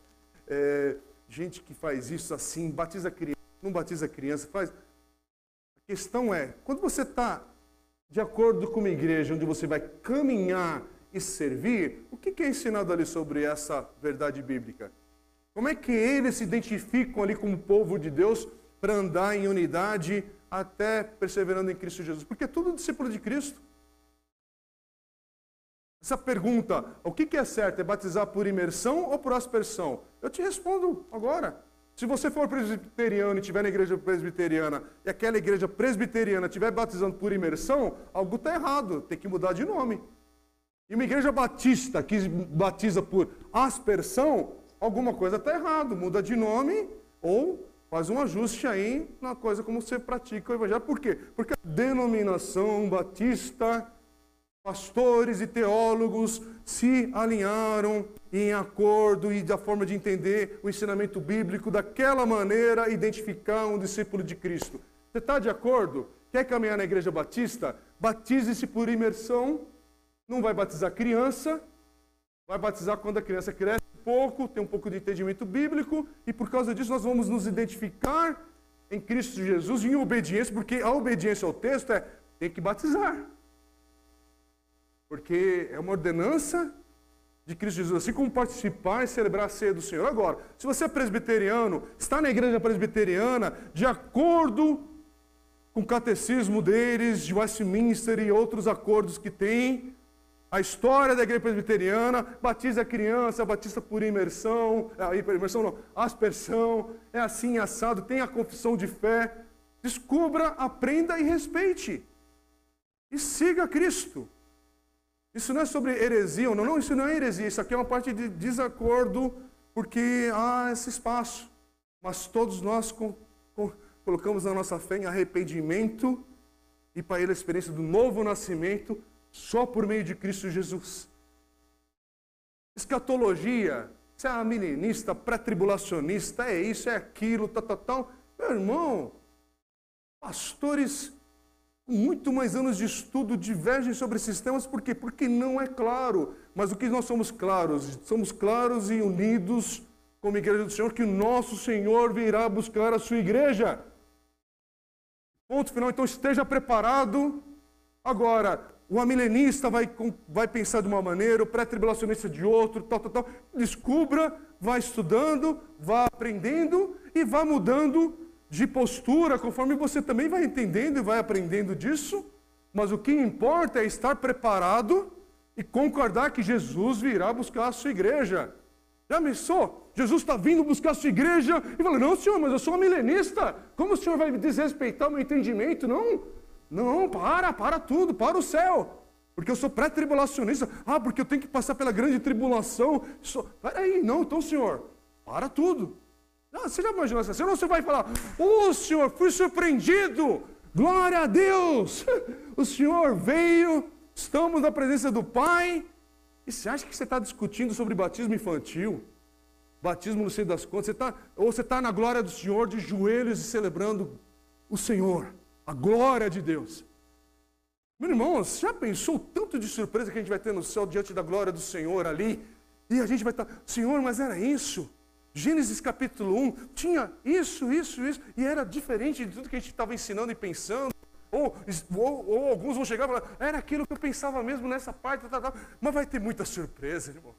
É, 0.49 0.97
gente 1.29 1.63
que 1.63 1.75
faz 1.75 2.11
isso 2.11 2.35
assim, 2.35 2.71
batiza 2.71 3.11
criança, 3.11 3.39
não 3.63 3.73
batiza 3.73 4.09
criança, 4.09 4.49
faz. 4.49 4.71
A 4.71 5.81
questão 5.87 6.35
é, 6.35 6.55
quando 6.65 6.81
você 6.81 7.03
está 7.03 7.47
de 8.11 8.21
acordo 8.21 8.71
com 8.71 8.81
uma 8.81 8.91
igreja 8.91 9.35
onde 9.35 9.45
você 9.45 9.67
vai 9.67 9.81
caminhar 9.81 10.83
e 11.13 11.21
servir, 11.21 12.07
o 12.11 12.17
que 12.17 12.43
é 12.43 12.49
ensinado 12.49 12.93
ali 12.93 13.07
sobre 13.07 13.43
essa 13.43 13.89
verdade 14.03 14.43
bíblica? 14.43 14.91
Como 15.55 15.69
é 15.69 15.75
que 15.75 15.93
eles 15.93 16.37
se 16.37 16.45
identificam 16.45 17.23
ali 17.23 17.35
como 17.35 17.57
povo 17.59 17.99
de 17.99 18.11
Deus 18.11 18.49
para 18.83 18.95
andar 18.95 19.37
em 19.37 19.47
unidade 19.47 20.25
até 20.51 21.05
perseverando 21.05 21.71
em 21.71 21.77
Cristo 21.77 22.03
Jesus. 22.03 22.25
Porque 22.25 22.43
é 22.43 22.49
tudo 22.49 22.75
discípulo 22.75 23.09
de 23.09 23.21
Cristo. 23.21 23.63
Essa 26.03 26.19
pergunta, 26.19 26.85
o 27.05 27.13
que 27.13 27.37
é 27.37 27.45
certo? 27.45 27.79
É 27.79 27.85
batizar 27.85 28.27
por 28.27 28.45
imersão 28.45 29.05
ou 29.05 29.21
por 29.21 29.33
aspersão? 29.35 30.01
Eu 30.21 30.29
te 30.29 30.43
respondo 30.43 31.07
agora. 31.13 31.65
Se 31.95 32.07
você 32.07 32.29
for 32.29 32.49
presbiteriano 32.49 33.39
e 33.39 33.41
estiver 33.41 33.63
na 33.63 33.69
igreja 33.69 33.97
presbiteriana 33.97 34.83
e 35.05 35.11
aquela 35.11 35.39
igreja 35.39 35.69
presbiteriana 35.69 36.49
estiver 36.49 36.73
batizando 36.73 37.15
por 37.15 37.33
imersão, 37.33 37.97
algo 38.13 38.35
está 38.35 38.53
errado, 38.53 39.03
tem 39.03 39.17
que 39.17 39.29
mudar 39.29 39.53
de 39.53 39.65
nome. 39.65 40.03
E 40.91 40.97
uma 40.97 41.05
igreja 41.05 41.31
batista 41.31 42.03
que 42.03 42.29
batiza 42.29 43.01
por 43.01 43.29
aspersão, 43.53 44.55
alguma 44.81 45.15
coisa 45.15 45.37
está 45.37 45.55
errado, 45.55 45.95
muda 45.95 46.21
de 46.21 46.35
nome 46.35 46.91
ou 47.21 47.72
faz 47.93 48.09
um 48.09 48.19
ajuste 48.19 48.67
aí 48.67 49.07
na 49.21 49.37
coisa 49.37 49.63
como 49.63 49.83
você 49.83 49.99
pratica 49.99 50.51
o 50.51 50.55
evangelho. 50.55 50.81
Por 50.81 50.99
quê? 50.99 51.15
Porque 51.37 51.53
a 51.53 51.69
denominação 51.69 52.89
batista 52.89 53.87
pastores 54.63 55.43
e 55.43 55.47
teólogos 55.47 56.41
se 56.65 57.11
alinharam 57.13 58.07
em 58.33 58.51
acordo 58.55 59.31
e 59.31 59.43
da 59.43 59.59
forma 59.59 59.85
de 59.85 59.93
entender 59.93 60.59
o 60.63 60.71
ensinamento 60.71 61.21
bíblico 61.21 61.71
daquela 61.71 62.25
maneira 62.25 62.89
identificar 62.89 63.67
um 63.67 63.79
discípulo 63.79 64.23
de 64.23 64.37
Cristo. 64.37 64.81
Você 65.11 65.19
está 65.19 65.39
de 65.39 65.51
acordo? 65.51 66.09
Quer 66.31 66.45
caminhar 66.45 66.79
na 66.79 66.85
igreja 66.85 67.11
batista? 67.11 67.77
Batize-se 68.01 68.67
por 68.67 68.89
imersão. 68.89 69.67
Não 70.27 70.41
vai 70.41 70.55
batizar 70.55 70.93
criança. 70.93 71.61
Vai 72.49 72.57
batizar 72.57 72.97
quando 72.97 73.19
a 73.19 73.23
criança 73.23 73.53
cresce 73.53 73.83
pouco, 74.05 74.49
tem 74.49 74.63
um 74.63 74.67
pouco 74.67 74.91
de 74.91 74.97
entendimento 74.97 75.45
bíblico. 75.45 76.07
E 76.27 76.33
por 76.33 76.51
causa 76.51 76.75
disso 76.75 76.91
nós 76.91 77.05
vamos 77.05 77.29
nos 77.29 77.47
identificar 77.47 78.49
em 78.91 79.01
Cristo 79.01 79.43
Jesus 79.43 79.85
em 79.85 79.97
obediência, 79.97 80.53
porque 80.53 80.77
a 80.77 80.91
obediência 80.91 81.47
ao 81.47 81.55
texto 81.55 81.93
é 81.93 82.05
tem 82.39 82.51
que 82.51 82.61
batizar 82.61 83.27
porque 85.13 85.69
é 85.71 85.79
uma 85.79 85.93
ordenança 85.93 86.73
de 87.45 87.55
Cristo 87.55 87.77
Jesus, 87.77 88.03
assim 88.03 88.15
como 88.15 88.31
participar 88.31 89.05
e 89.05 89.07
celebrar 89.07 89.45
a 89.45 89.49
ceia 89.51 89.75
do 89.75 89.83
Senhor. 89.83 90.07
Agora, 90.07 90.39
se 90.57 90.67
você 90.67 90.85
é 90.85 90.89
presbiteriano, 90.89 91.83
está 91.99 92.23
na 92.23 92.31
igreja 92.31 92.59
presbiteriana, 92.59 93.53
de 93.75 93.85
acordo 93.85 94.89
com 95.75 95.81
o 95.83 95.87
catecismo 95.87 96.63
deles, 96.63 97.27
de 97.27 97.35
Westminster 97.35 98.21
e 98.21 98.33
outros 98.33 98.67
acordos 98.67 99.19
que 99.19 99.29
tem, 99.29 99.92
a 100.53 100.61
história 100.61 101.17
da 101.17 101.23
igreja 101.23 101.41
presbiteriana, 101.41 102.37
batiza 102.43 102.85
criança, 102.85 103.43
batiza 103.43 103.81
por 103.81 104.03
imersão, 104.03 104.91
aí, 104.99 105.21
imersão 105.21 105.63
não, 105.63 105.79
aspersão, 105.97 106.91
é 107.11 107.21
assim 107.21 107.57
assado, 107.57 108.03
tem 108.03 108.21
a 108.21 108.29
confissão 108.29 108.77
de 108.77 108.87
fé. 108.87 109.35
Descubra, 109.81 110.49
aprenda 110.49 111.19
e 111.19 111.23
respeite. 111.23 112.07
E 113.11 113.19
siga 113.19 113.67
Cristo. 113.67 114.29
Isso 115.35 115.55
não 115.55 115.63
é 115.63 115.65
sobre 115.65 115.93
heresia 115.93 116.51
ou 116.51 116.55
não, 116.55 116.67
não, 116.67 116.79
isso 116.79 116.95
não 116.95 117.07
é 117.07 117.17
heresia, 117.17 117.47
isso 117.47 117.59
aqui 117.59 117.73
é 117.73 117.77
uma 117.79 117.87
parte 117.87 118.13
de 118.13 118.29
desacordo, 118.29 119.35
porque 119.73 120.31
há 120.35 120.69
esse 120.71 120.91
espaço. 120.91 121.51
Mas 122.03 122.27
todos 122.27 122.61
nós 122.61 122.93
com, 122.93 123.15
com, 123.57 123.73
colocamos 124.05 124.47
a 124.47 124.53
nossa 124.53 124.79
fé 124.79 124.99
em 124.99 125.07
arrependimento 125.07 126.23
e 126.95 127.03
para 127.03 127.23
ele 127.23 127.33
a 127.33 127.33
experiência 127.33 127.73
do 127.73 127.81
novo 127.81 128.23
nascimento 128.23 129.03
só 129.33 129.67
por 129.67 129.87
meio 129.87 130.05
de 130.05 130.15
Cristo 130.15 130.49
Jesus. 130.49 131.09
Escatologia, 132.77 133.91
você 134.17 134.29
é 134.29 134.45
milenista, 134.45 135.15
pré-tribulacionista, 135.15 136.45
é 136.45 136.63
isso, 136.63 136.89
é 136.89 136.95
aquilo, 136.95 137.49
tal, 137.49 137.63
tal, 137.63 137.77
tal. 137.77 138.13
Meu 138.39 138.53
irmão, 138.53 139.13
pastores 140.21 141.13
com 141.85 141.93
muito 141.93 142.33
mais 142.33 142.55
anos 142.55 142.77
de 142.77 142.85
estudo, 142.85 143.37
divergem 143.37 143.93
sobre 143.93 144.17
esses 144.17 144.41
temas, 144.41 144.67
por 144.67 144.81
quê? 144.81 144.95
Porque 144.95 145.27
não 145.27 145.61
é 145.61 145.67
claro. 145.67 146.37
Mas 146.55 146.71
o 146.71 146.77
que 146.77 146.89
nós 146.89 147.05
somos 147.05 147.31
claros? 147.31 147.99
Somos 148.05 148.31
claros 148.31 148.91
e 148.91 149.01
unidos 149.01 149.83
como 150.21 150.39
igreja 150.39 150.65
do 150.65 150.71
Senhor, 150.71 150.93
que 150.93 151.03
o 151.03 151.07
nosso 151.07 151.57
Senhor 151.57 152.13
virá 152.13 152.49
buscar 152.49 152.95
a 152.95 152.99
sua 153.01 153.17
igreja. 153.17 153.85
Ponto 155.49 155.73
final. 155.73 155.91
Então 155.91 156.05
esteja 156.05 156.45
preparado. 156.45 157.43
Agora, 158.05 158.65
o 158.93 159.01
amilenista 159.01 159.71
vai, 159.71 159.89
vai 160.29 160.47
pensar 160.47 160.83
de 160.83 160.87
uma 160.87 161.01
maneira, 161.01 161.43
o 161.43 161.47
pré-tribulacionista 161.47 162.29
de 162.29 162.45
outro, 162.45 162.83
tal, 162.83 163.01
tal, 163.01 163.11
tal. 163.11 163.29
Descubra, 163.55 164.39
vá 164.61 164.77
estudando, 164.77 165.59
vá 165.81 166.05
aprendendo 166.05 166.95
e 167.15 167.25
vá 167.25 167.43
mudando 167.43 168.15
de 168.51 168.67
postura, 168.67 169.39
conforme 169.39 169.75
você 169.75 170.03
também 170.03 170.29
vai 170.29 170.45
entendendo 170.45 170.99
e 170.99 171.03
vai 171.03 171.19
aprendendo 171.19 171.75
disso, 171.75 172.23
mas 172.71 172.93
o 172.93 172.99
que 172.99 173.11
importa 173.11 173.81
é 173.81 173.87
estar 173.87 174.17
preparado 174.17 175.11
e 175.57 175.65
concordar 175.65 176.31
que 176.31 176.43
Jesus 176.43 177.01
virá 177.01 177.33
buscar 177.33 177.69
a 177.69 177.73
sua 177.73 177.93
igreja. 177.93 178.55
Já 179.09 179.23
pensou? 179.23 179.91
Jesus 179.95 180.21
está 180.21 180.37
vindo 180.37 180.63
buscar 180.63 180.91
a 180.91 180.95
sua 180.95 181.09
igreja 181.09 181.63
e 181.79 181.83
fala: 181.83 181.99
Não, 181.99 182.15
senhor, 182.15 182.39
mas 182.39 182.53
eu 182.53 182.59
sou 182.59 182.75
um 182.75 182.79
milenista. 182.79 183.57
Como 183.75 183.95
o 183.95 183.97
senhor 183.97 184.19
vai 184.19 184.31
desrespeitar 184.33 185.09
o 185.09 185.13
meu 185.13 185.21
entendimento? 185.21 185.89
Não, 185.89 186.21
não, 186.73 187.07
para, 187.07 187.53
para 187.53 187.79
tudo, 187.79 188.15
para 188.15 188.39
o 188.39 188.43
céu. 188.43 189.05
Porque 189.35 189.51
eu 189.51 189.57
sou 189.57 189.69
pré-tribulacionista. 189.69 190.67
Ah, 190.87 190.99
porque 190.99 191.21
eu 191.21 191.25
tenho 191.27 191.43
que 191.43 191.47
passar 191.47 191.75
pela 191.75 191.93
grande 191.93 192.19
tribulação. 192.19 193.05
Peraí, 193.61 194.03
não, 194.03 194.23
então, 194.23 194.41
senhor, 194.41 194.89
para 195.23 195.51
tudo. 195.51 195.99
Não, 196.51 196.63
você 196.63 196.81
já 196.81 196.91
imaginou 196.91 197.21
essa 197.21 197.35
cena? 197.35 197.51
Você 197.51 197.67
vai 197.67 197.83
falar, 197.83 198.07
ô 198.39 198.69
oh, 198.69 198.73
Senhor, 198.73 199.11
fui 199.11 199.31
surpreendido, 199.31 200.43
glória 200.75 201.21
a 201.21 201.27
Deus, 201.27 202.07
o 202.57 202.65
Senhor 202.65 203.17
veio, 203.17 203.85
estamos 204.15 204.63
na 204.63 204.73
presença 204.73 205.13
do 205.13 205.23
Pai. 205.23 205.85
E 206.47 206.53
você 206.53 206.71
acha 206.71 206.87
que 206.87 206.97
você 206.97 207.05
está 207.05 207.19
discutindo 207.19 207.75
sobre 207.75 207.95
batismo 207.95 208.35
infantil? 208.35 209.05
Batismo 209.83 210.25
no 210.25 210.31
sei 210.31 210.47
das 210.47 210.65
contas? 210.65 210.87
Você 210.87 210.95
tá, 210.95 211.15
ou 211.37 211.53
você 211.53 211.61
está 211.61 211.83
na 211.83 211.91
glória 211.91 212.23
do 212.23 212.31
Senhor, 212.31 212.67
de 212.67 212.81
joelhos 212.81 213.41
e 213.41 213.45
celebrando 213.45 214.19
o 214.71 214.79
Senhor, 214.79 215.35
a 215.67 215.73
glória 215.73 216.29
de 216.29 216.41
Deus. 216.41 216.85
Meu 217.99 218.11
irmão, 218.11 218.43
você 218.43 218.67
já 218.67 218.75
pensou 218.75 219.17
o 219.17 219.19
tanto 219.19 219.59
de 219.59 219.69
surpresa 219.69 220.11
que 220.11 220.19
a 220.19 220.21
gente 220.21 220.31
vai 220.31 220.39
ter 220.39 220.53
no 220.53 220.63
céu 220.63 220.87
diante 220.87 221.13
da 221.13 221.23
glória 221.23 221.53
do 221.53 221.61
Senhor 221.61 222.07
ali? 222.07 222.45
E 222.91 223.01
a 223.01 223.07
gente 223.07 223.23
vai 223.23 223.33
estar, 223.33 223.45
tá, 223.45 223.53
Senhor, 223.65 224.01
mas 224.03 224.19
era 224.19 224.39
isso? 224.39 224.91
Gênesis 225.35 225.81
capítulo 225.81 226.37
1 226.37 226.53
tinha 226.75 227.11
isso, 227.25 227.73
isso, 227.73 228.05
isso, 228.05 228.21
e 228.37 228.45
era 228.45 228.65
diferente 228.65 229.25
de 229.25 229.33
tudo 229.33 229.49
que 229.49 229.57
a 229.57 229.59
gente 229.59 229.71
estava 229.71 229.95
ensinando 229.95 230.33
e 230.33 230.35
pensando. 230.35 230.93
Ou, 231.31 231.57
ou, 231.97 232.27
ou, 232.27 232.49
alguns 232.51 232.77
vão 232.77 232.85
chegar 232.85 233.05
e 233.05 233.09
falar, 233.09 233.37
era 233.41 233.57
aquilo 233.57 233.87
que 233.87 233.93
eu 233.95 233.99
pensava 233.99 234.43
mesmo 234.43 234.69
nessa 234.69 234.93
parte, 234.93 235.27
tá, 235.29 235.41
tá, 235.41 235.55
mas 235.81 235.95
vai 235.95 236.05
ter 236.05 236.21
muita 236.21 236.45
surpresa, 236.45 237.11
irmão. 237.11 237.35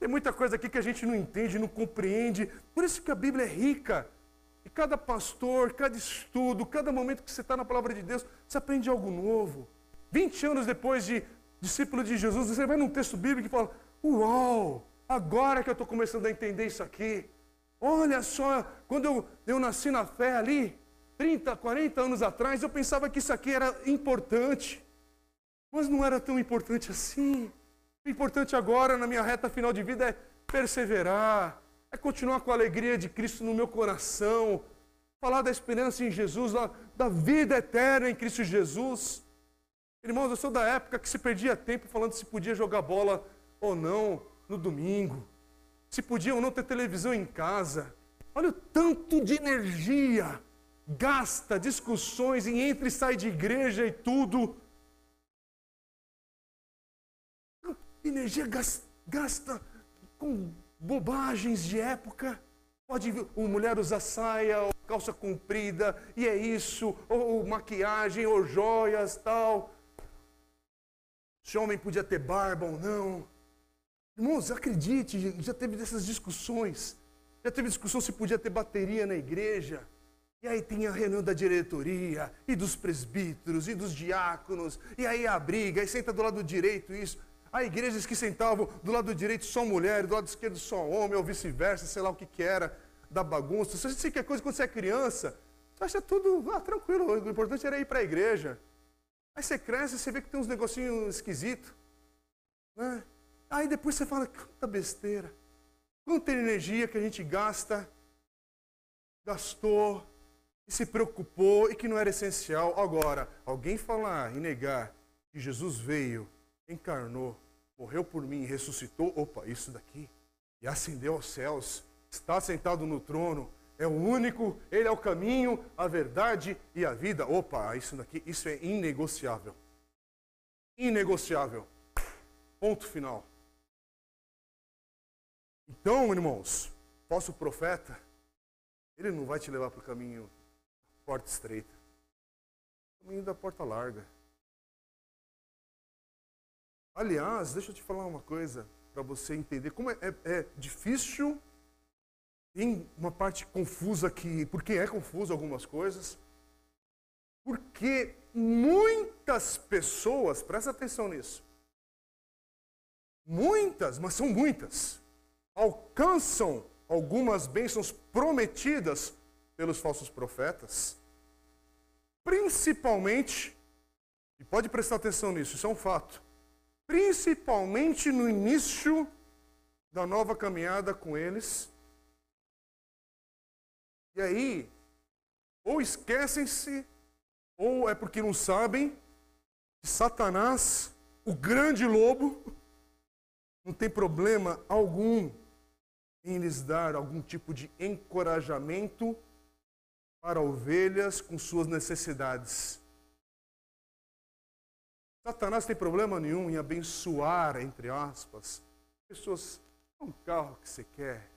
Tem 0.00 0.08
muita 0.08 0.32
coisa 0.32 0.56
aqui 0.56 0.68
que 0.68 0.78
a 0.78 0.82
gente 0.82 1.06
não 1.06 1.14
entende, 1.14 1.58
não 1.58 1.68
compreende. 1.68 2.50
Por 2.74 2.84
isso 2.84 3.00
que 3.00 3.10
a 3.10 3.14
Bíblia 3.14 3.44
é 3.44 3.48
rica. 3.48 4.08
Cada 4.76 4.98
pastor, 4.98 5.72
cada 5.72 5.96
estudo, 5.96 6.66
cada 6.66 6.92
momento 6.92 7.22
que 7.22 7.30
você 7.30 7.40
está 7.40 7.56
na 7.56 7.64
palavra 7.64 7.94
de 7.94 8.02
Deus, 8.02 8.26
você 8.46 8.58
aprende 8.58 8.90
algo 8.90 9.10
novo. 9.10 9.66
20 10.12 10.48
anos 10.48 10.66
depois 10.66 11.06
de 11.06 11.24
discípulo 11.58 12.04
de 12.04 12.18
Jesus, 12.18 12.48
você 12.48 12.66
vai 12.66 12.76
num 12.76 12.90
texto 12.90 13.16
bíblico 13.16 13.46
e 13.46 13.50
fala: 13.50 13.70
Uau! 14.04 14.86
Agora 15.08 15.62
que 15.62 15.70
eu 15.70 15.72
estou 15.72 15.86
começando 15.86 16.26
a 16.26 16.30
entender 16.30 16.66
isso 16.66 16.82
aqui. 16.82 17.24
Olha 17.80 18.22
só, 18.22 18.70
quando 18.86 19.06
eu, 19.06 19.26
eu 19.46 19.58
nasci 19.58 19.90
na 19.90 20.04
fé 20.04 20.36
ali, 20.36 20.78
30, 21.16 21.56
40 21.56 21.98
anos 22.02 22.20
atrás, 22.20 22.62
eu 22.62 22.68
pensava 22.68 23.08
que 23.08 23.18
isso 23.18 23.32
aqui 23.32 23.54
era 23.54 23.74
importante. 23.86 24.84
Mas 25.72 25.88
não 25.88 26.04
era 26.04 26.20
tão 26.20 26.38
importante 26.38 26.90
assim. 26.90 27.50
O 28.04 28.10
importante 28.10 28.54
agora, 28.54 28.98
na 28.98 29.06
minha 29.06 29.22
reta 29.22 29.48
final 29.48 29.72
de 29.72 29.82
vida, 29.82 30.10
é 30.10 30.16
perseverar, 30.46 31.62
é 31.96 31.98
continuar 31.98 32.40
com 32.40 32.50
a 32.50 32.54
alegria 32.54 32.96
de 32.96 33.08
Cristo 33.08 33.42
no 33.42 33.54
meu 33.54 33.66
coração, 33.66 34.62
falar 35.20 35.42
da 35.42 35.50
esperança 35.50 36.04
em 36.04 36.10
Jesus, 36.10 36.52
da, 36.52 36.70
da 36.94 37.08
vida 37.08 37.56
eterna 37.56 38.08
em 38.10 38.14
Cristo 38.14 38.44
Jesus. 38.44 39.24
Irmãos, 40.04 40.30
eu 40.30 40.36
sou 40.36 40.50
da 40.50 40.62
época 40.62 40.98
que 40.98 41.08
se 41.08 41.18
perdia 41.18 41.56
tempo 41.56 41.88
falando 41.88 42.12
se 42.12 42.24
podia 42.24 42.54
jogar 42.54 42.82
bola 42.82 43.26
ou 43.60 43.74
não 43.74 44.22
no 44.48 44.56
domingo, 44.56 45.26
se 45.90 46.02
podiam 46.02 46.40
não 46.40 46.50
ter 46.50 46.62
televisão 46.62 47.12
em 47.12 47.24
casa. 47.24 47.94
Olha 48.34 48.50
o 48.50 48.52
tanto 48.52 49.24
de 49.24 49.34
energia 49.34 50.40
gasta, 50.86 51.58
discussões 51.58 52.46
em 52.46 52.60
entra 52.60 52.86
e 52.86 52.90
sai 52.90 53.16
de 53.16 53.28
igreja 53.28 53.84
e 53.86 53.90
tudo. 53.90 54.56
Energia 58.04 58.46
gasta 59.08 59.60
com 60.16 60.54
bobagens 60.86 61.64
de 61.64 61.80
época. 61.80 62.40
Pode 62.86 63.12
uma 63.34 63.48
mulher 63.48 63.78
usar 63.78 63.98
saia 63.98 64.62
ou 64.62 64.72
calça 64.86 65.12
comprida, 65.12 66.00
e 66.16 66.28
é 66.28 66.36
isso, 66.36 66.96
ou 67.08 67.44
maquiagem, 67.44 68.24
ou 68.24 68.46
joias, 68.46 69.16
tal. 69.16 69.74
Se 71.42 71.58
homem 71.58 71.76
podia 71.76 72.04
ter 72.04 72.20
barba 72.20 72.66
ou 72.66 72.78
não. 72.78 73.26
Irmãos, 74.16 74.50
acredite, 74.52 75.34
já 75.40 75.52
teve 75.52 75.76
dessas 75.76 76.06
discussões. 76.06 76.96
Já 77.44 77.50
teve 77.50 77.68
discussão 77.68 78.00
se 78.00 78.12
podia 78.12 78.38
ter 78.38 78.50
bateria 78.50 79.04
na 79.06 79.16
igreja. 79.16 79.86
E 80.42 80.46
aí 80.46 80.62
tem 80.62 80.86
a 80.86 80.92
reunião 80.92 81.22
da 81.22 81.32
diretoria, 81.32 82.32
e 82.46 82.54
dos 82.54 82.76
presbíteros, 82.76 83.66
e 83.66 83.74
dos 83.74 83.92
diáconos, 83.92 84.78
e 84.96 85.04
aí 85.04 85.26
a 85.26 85.36
briga, 85.38 85.80
aí 85.80 85.88
senta 85.88 86.12
do 86.12 86.22
lado 86.22 86.44
direito 86.44 86.94
isso. 86.94 87.18
Há 87.52 87.64
igrejas 87.64 88.04
que 88.04 88.14
sentavam 88.14 88.68
do 88.82 88.92
lado 88.92 89.14
direito 89.14 89.44
só 89.44 89.64
mulher, 89.64 90.06
do 90.06 90.14
lado 90.14 90.26
esquerdo 90.26 90.58
só 90.58 90.86
homem, 90.88 91.16
ou 91.16 91.24
vice-versa, 91.24 91.86
sei 91.86 92.02
lá 92.02 92.10
o 92.10 92.14
que, 92.14 92.26
que 92.26 92.42
era, 92.42 92.78
da 93.10 93.22
bagunça. 93.22 93.76
Se 93.76 93.88
você 93.88 94.10
quer 94.10 94.24
coisa 94.24 94.42
quando 94.42 94.54
você 94.54 94.64
é 94.64 94.68
criança, 94.68 95.38
você 95.74 95.84
acha 95.84 96.00
tudo 96.00 96.50
ah, 96.52 96.60
tranquilo, 96.60 97.06
o 97.06 97.30
importante 97.30 97.66
era 97.66 97.78
ir 97.78 97.86
para 97.86 98.00
a 98.00 98.02
igreja. 98.02 98.58
Aí 99.34 99.42
você 99.42 99.58
cresce, 99.58 99.98
você 99.98 100.10
vê 100.10 100.20
que 100.20 100.30
tem 100.30 100.40
uns 100.40 100.46
negocinhos 100.46 101.16
esquisitos. 101.16 101.74
Né? 102.74 103.02
Aí 103.48 103.68
depois 103.68 103.94
você 103.94 104.06
fala, 104.06 104.26
quanta 104.26 104.66
besteira. 104.66 105.32
Quanta 106.04 106.32
energia 106.32 106.86
que 106.86 106.96
a 106.96 107.00
gente 107.00 107.22
gasta, 107.22 107.88
gastou, 109.24 110.06
e 110.66 110.72
se 110.72 110.84
preocupou 110.84 111.70
e 111.70 111.74
que 111.74 111.86
não 111.88 111.98
era 111.98 112.10
essencial. 112.10 112.78
Agora, 112.80 113.28
alguém 113.44 113.76
falar 113.76 114.34
e 114.34 114.40
negar 114.40 114.94
que 115.30 115.38
Jesus 115.38 115.78
veio, 115.78 116.28
encarnou, 116.68 117.36
morreu 117.78 118.04
por 118.04 118.22
mim 118.22 118.42
e 118.42 118.46
ressuscitou, 118.46 119.12
opa, 119.16 119.46
isso 119.46 119.70
daqui, 119.70 120.08
e 120.60 120.66
ascendeu 120.66 121.14
aos 121.14 121.26
céus, 121.26 121.84
está 122.10 122.40
sentado 122.40 122.86
no 122.86 123.00
trono, 123.00 123.50
é 123.78 123.86
o 123.86 123.90
único, 123.90 124.58
ele 124.70 124.88
é 124.88 124.90
o 124.90 124.96
caminho, 124.96 125.64
a 125.76 125.86
verdade 125.86 126.56
e 126.74 126.84
a 126.84 126.94
vida. 126.94 127.26
Opa, 127.26 127.76
isso 127.76 127.94
daqui, 127.94 128.22
isso 128.24 128.48
é 128.48 128.56
inegociável. 128.64 129.54
Inegociável. 130.78 131.66
Ponto 132.58 132.86
final. 132.86 133.24
Então, 135.68 136.10
irmãos, 136.12 136.72
posso 137.06 137.32
profeta, 137.32 137.98
ele 138.96 139.10
não 139.10 139.26
vai 139.26 139.38
te 139.38 139.50
levar 139.50 139.70
para 139.70 139.80
o 139.80 139.82
caminho 139.82 140.30
porta 141.04 141.28
estreita, 141.28 141.72
o 143.00 143.04
caminho 143.04 143.22
da 143.22 143.34
porta 143.34 143.62
larga. 143.62 144.06
Aliás, 146.96 147.52
deixa 147.52 147.70
eu 147.70 147.74
te 147.74 147.82
falar 147.82 148.06
uma 148.06 148.20
coisa 148.20 148.66
para 148.92 149.02
você 149.02 149.36
entender 149.36 149.70
como 149.70 149.90
é, 149.90 149.98
é, 150.00 150.14
é 150.24 150.46
difícil 150.56 151.40
tem 152.56 152.88
uma 152.96 153.12
parte 153.12 153.46
confusa 153.46 154.06
aqui, 154.06 154.46
porque 154.46 154.72
é 154.72 154.86
confuso 154.86 155.30
algumas 155.30 155.66
coisas. 155.66 156.18
Porque 157.44 158.14
muitas 158.32 159.58
pessoas, 159.58 160.42
presta 160.42 160.70
atenção 160.70 161.06
nisso, 161.06 161.44
muitas, 163.26 163.98
mas 163.98 164.14
são 164.14 164.30
muitas, 164.30 165.02
alcançam 165.54 166.64
algumas 166.88 167.46
bênçãos 167.46 167.92
prometidas 167.92 169.12
pelos 169.54 169.78
falsos 169.78 170.08
profetas, 170.08 170.96
principalmente, 172.24 173.54
e 174.40 174.44
pode 174.44 174.70
prestar 174.70 174.96
atenção 174.96 175.30
nisso, 175.30 175.56
isso 175.56 175.66
é 175.66 175.70
um 175.70 175.76
fato, 175.76 176.22
principalmente 176.86 178.12
no 178.12 178.28
início 178.28 179.06
da 179.92 180.06
nova 180.06 180.36
caminhada 180.36 180.94
com 180.94 181.16
eles, 181.16 181.72
e 184.14 184.22
aí, 184.22 184.70
ou 185.64 185.80
esquecem-se, 185.80 186.86
ou 187.58 187.88
é 187.88 187.94
porque 187.94 188.22
não 188.22 188.32
sabem 188.32 188.90
que 189.82 189.88
Satanás, 189.88 190.94
o 191.24 191.34
grande 191.34 191.86
lobo, 191.86 192.42
não 193.64 193.72
tem 193.72 193.90
problema 193.90 194.64
algum 194.68 195.30
em 196.24 196.38
lhes 196.38 196.62
dar 196.62 196.94
algum 196.94 197.20
tipo 197.20 197.52
de 197.52 197.70
encorajamento 197.78 199.16
para 200.20 200.40
ovelhas 200.40 201.20
com 201.20 201.38
suas 201.38 201.66
necessidades. 201.66 202.80
Satanás 205.26 205.66
tem 205.66 205.74
problema 205.74 206.20
nenhum 206.20 206.48
em 206.48 206.56
abençoar, 206.56 207.56
entre 207.56 207.90
aspas, 207.90 208.62
pessoas. 209.08 209.60
É 210.00 210.04
um 210.04 210.12
carro 210.12 210.56
que 210.60 210.68
você 210.68 210.84
quer, 210.84 211.30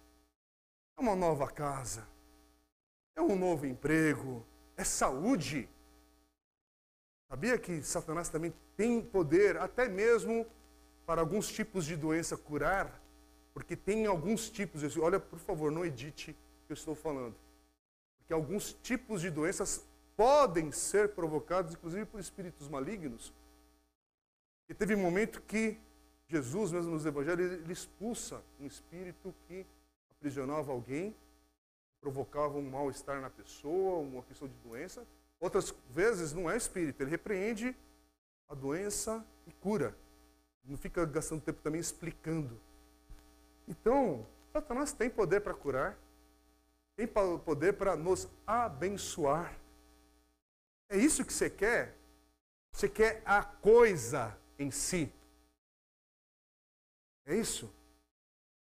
é 0.98 1.02
uma 1.02 1.16
nova 1.16 1.48
casa 1.48 2.06
é 3.20 3.22
um 3.22 3.36
novo 3.36 3.66
emprego, 3.66 4.46
é 4.78 4.84
saúde. 4.84 5.70
Sabia 7.28 7.58
que 7.58 7.84
Satanás 7.84 8.30
também 8.30 8.54
tem 8.78 9.02
poder, 9.02 9.58
até 9.58 9.90
mesmo 9.90 10.48
para 11.06 11.22
alguns 11.22 11.52
tipos 11.52 11.86
de 11.86 11.98
doença 11.98 12.38
curar? 12.38 13.00
Porque 13.54 13.76
tem 13.76 14.06
alguns 14.06 14.50
tipos, 14.50 14.98
olha, 14.98 15.20
por 15.20 15.38
favor, 15.38 15.70
não 15.70 15.86
edite 15.86 16.32
o 16.32 16.68
que 16.68 16.72
eu 16.72 16.76
estou 16.76 16.96
falando. 16.96 17.36
Porque 18.20 18.32
alguns 18.32 18.72
tipos 18.72 19.20
de 19.20 19.30
doenças 19.30 19.86
podem 20.16 20.72
ser 20.72 21.10
provocados, 21.10 21.74
inclusive 21.74 22.06
por 22.06 22.22
espíritos 22.22 22.70
malignos. 22.70 23.34
E 24.70 24.74
teve 24.74 24.96
um 24.96 25.02
momento 25.02 25.42
que 25.42 25.78
Jesus, 26.28 26.72
mesmo 26.72 26.92
nos 26.92 27.06
evangelhos, 27.06 27.52
ele 27.52 27.74
expulsa 27.74 28.42
um 28.60 28.68
espírito 28.68 29.34
que 29.48 29.66
aprisionava 30.12 30.72
alguém 30.72 31.16
provocava 32.00 32.58
um 32.58 32.70
mal-estar 32.70 33.22
na 33.22 33.30
pessoa, 33.30 34.00
uma 34.00 34.24
questão 34.24 34.48
de 34.48 34.54
doença. 34.64 35.06
Outras 35.40 35.74
vezes 35.90 36.34
não 36.34 36.50
é 36.50 36.58
espírito, 36.58 37.02
ele 37.02 37.10
repreende 37.10 37.76
a 38.48 38.56
doença 38.56 39.26
e 39.48 39.52
cura. 39.54 39.96
Não 40.66 40.78
fica 40.78 41.06
gastando 41.06 41.42
tempo 41.42 41.62
também 41.62 41.80
explicando. 41.80 42.60
Então, 43.68 44.26
Satanás 44.52 44.92
tem 44.92 45.10
poder 45.10 45.42
para 45.42 45.54
curar, 45.54 45.98
tem 46.96 47.08
poder 47.08 47.74
para 47.74 47.96
nos 47.96 48.28
abençoar. 48.46 49.58
É 50.90 50.98
isso 50.98 51.24
que 51.24 51.34
você 51.34 51.50
quer? 51.50 51.96
Você 52.72 52.90
quer 52.90 53.22
a 53.26 53.44
coisa 53.44 54.38
em 54.60 54.70
si. 54.70 55.12
É 57.26 57.36
isso? 57.36 57.74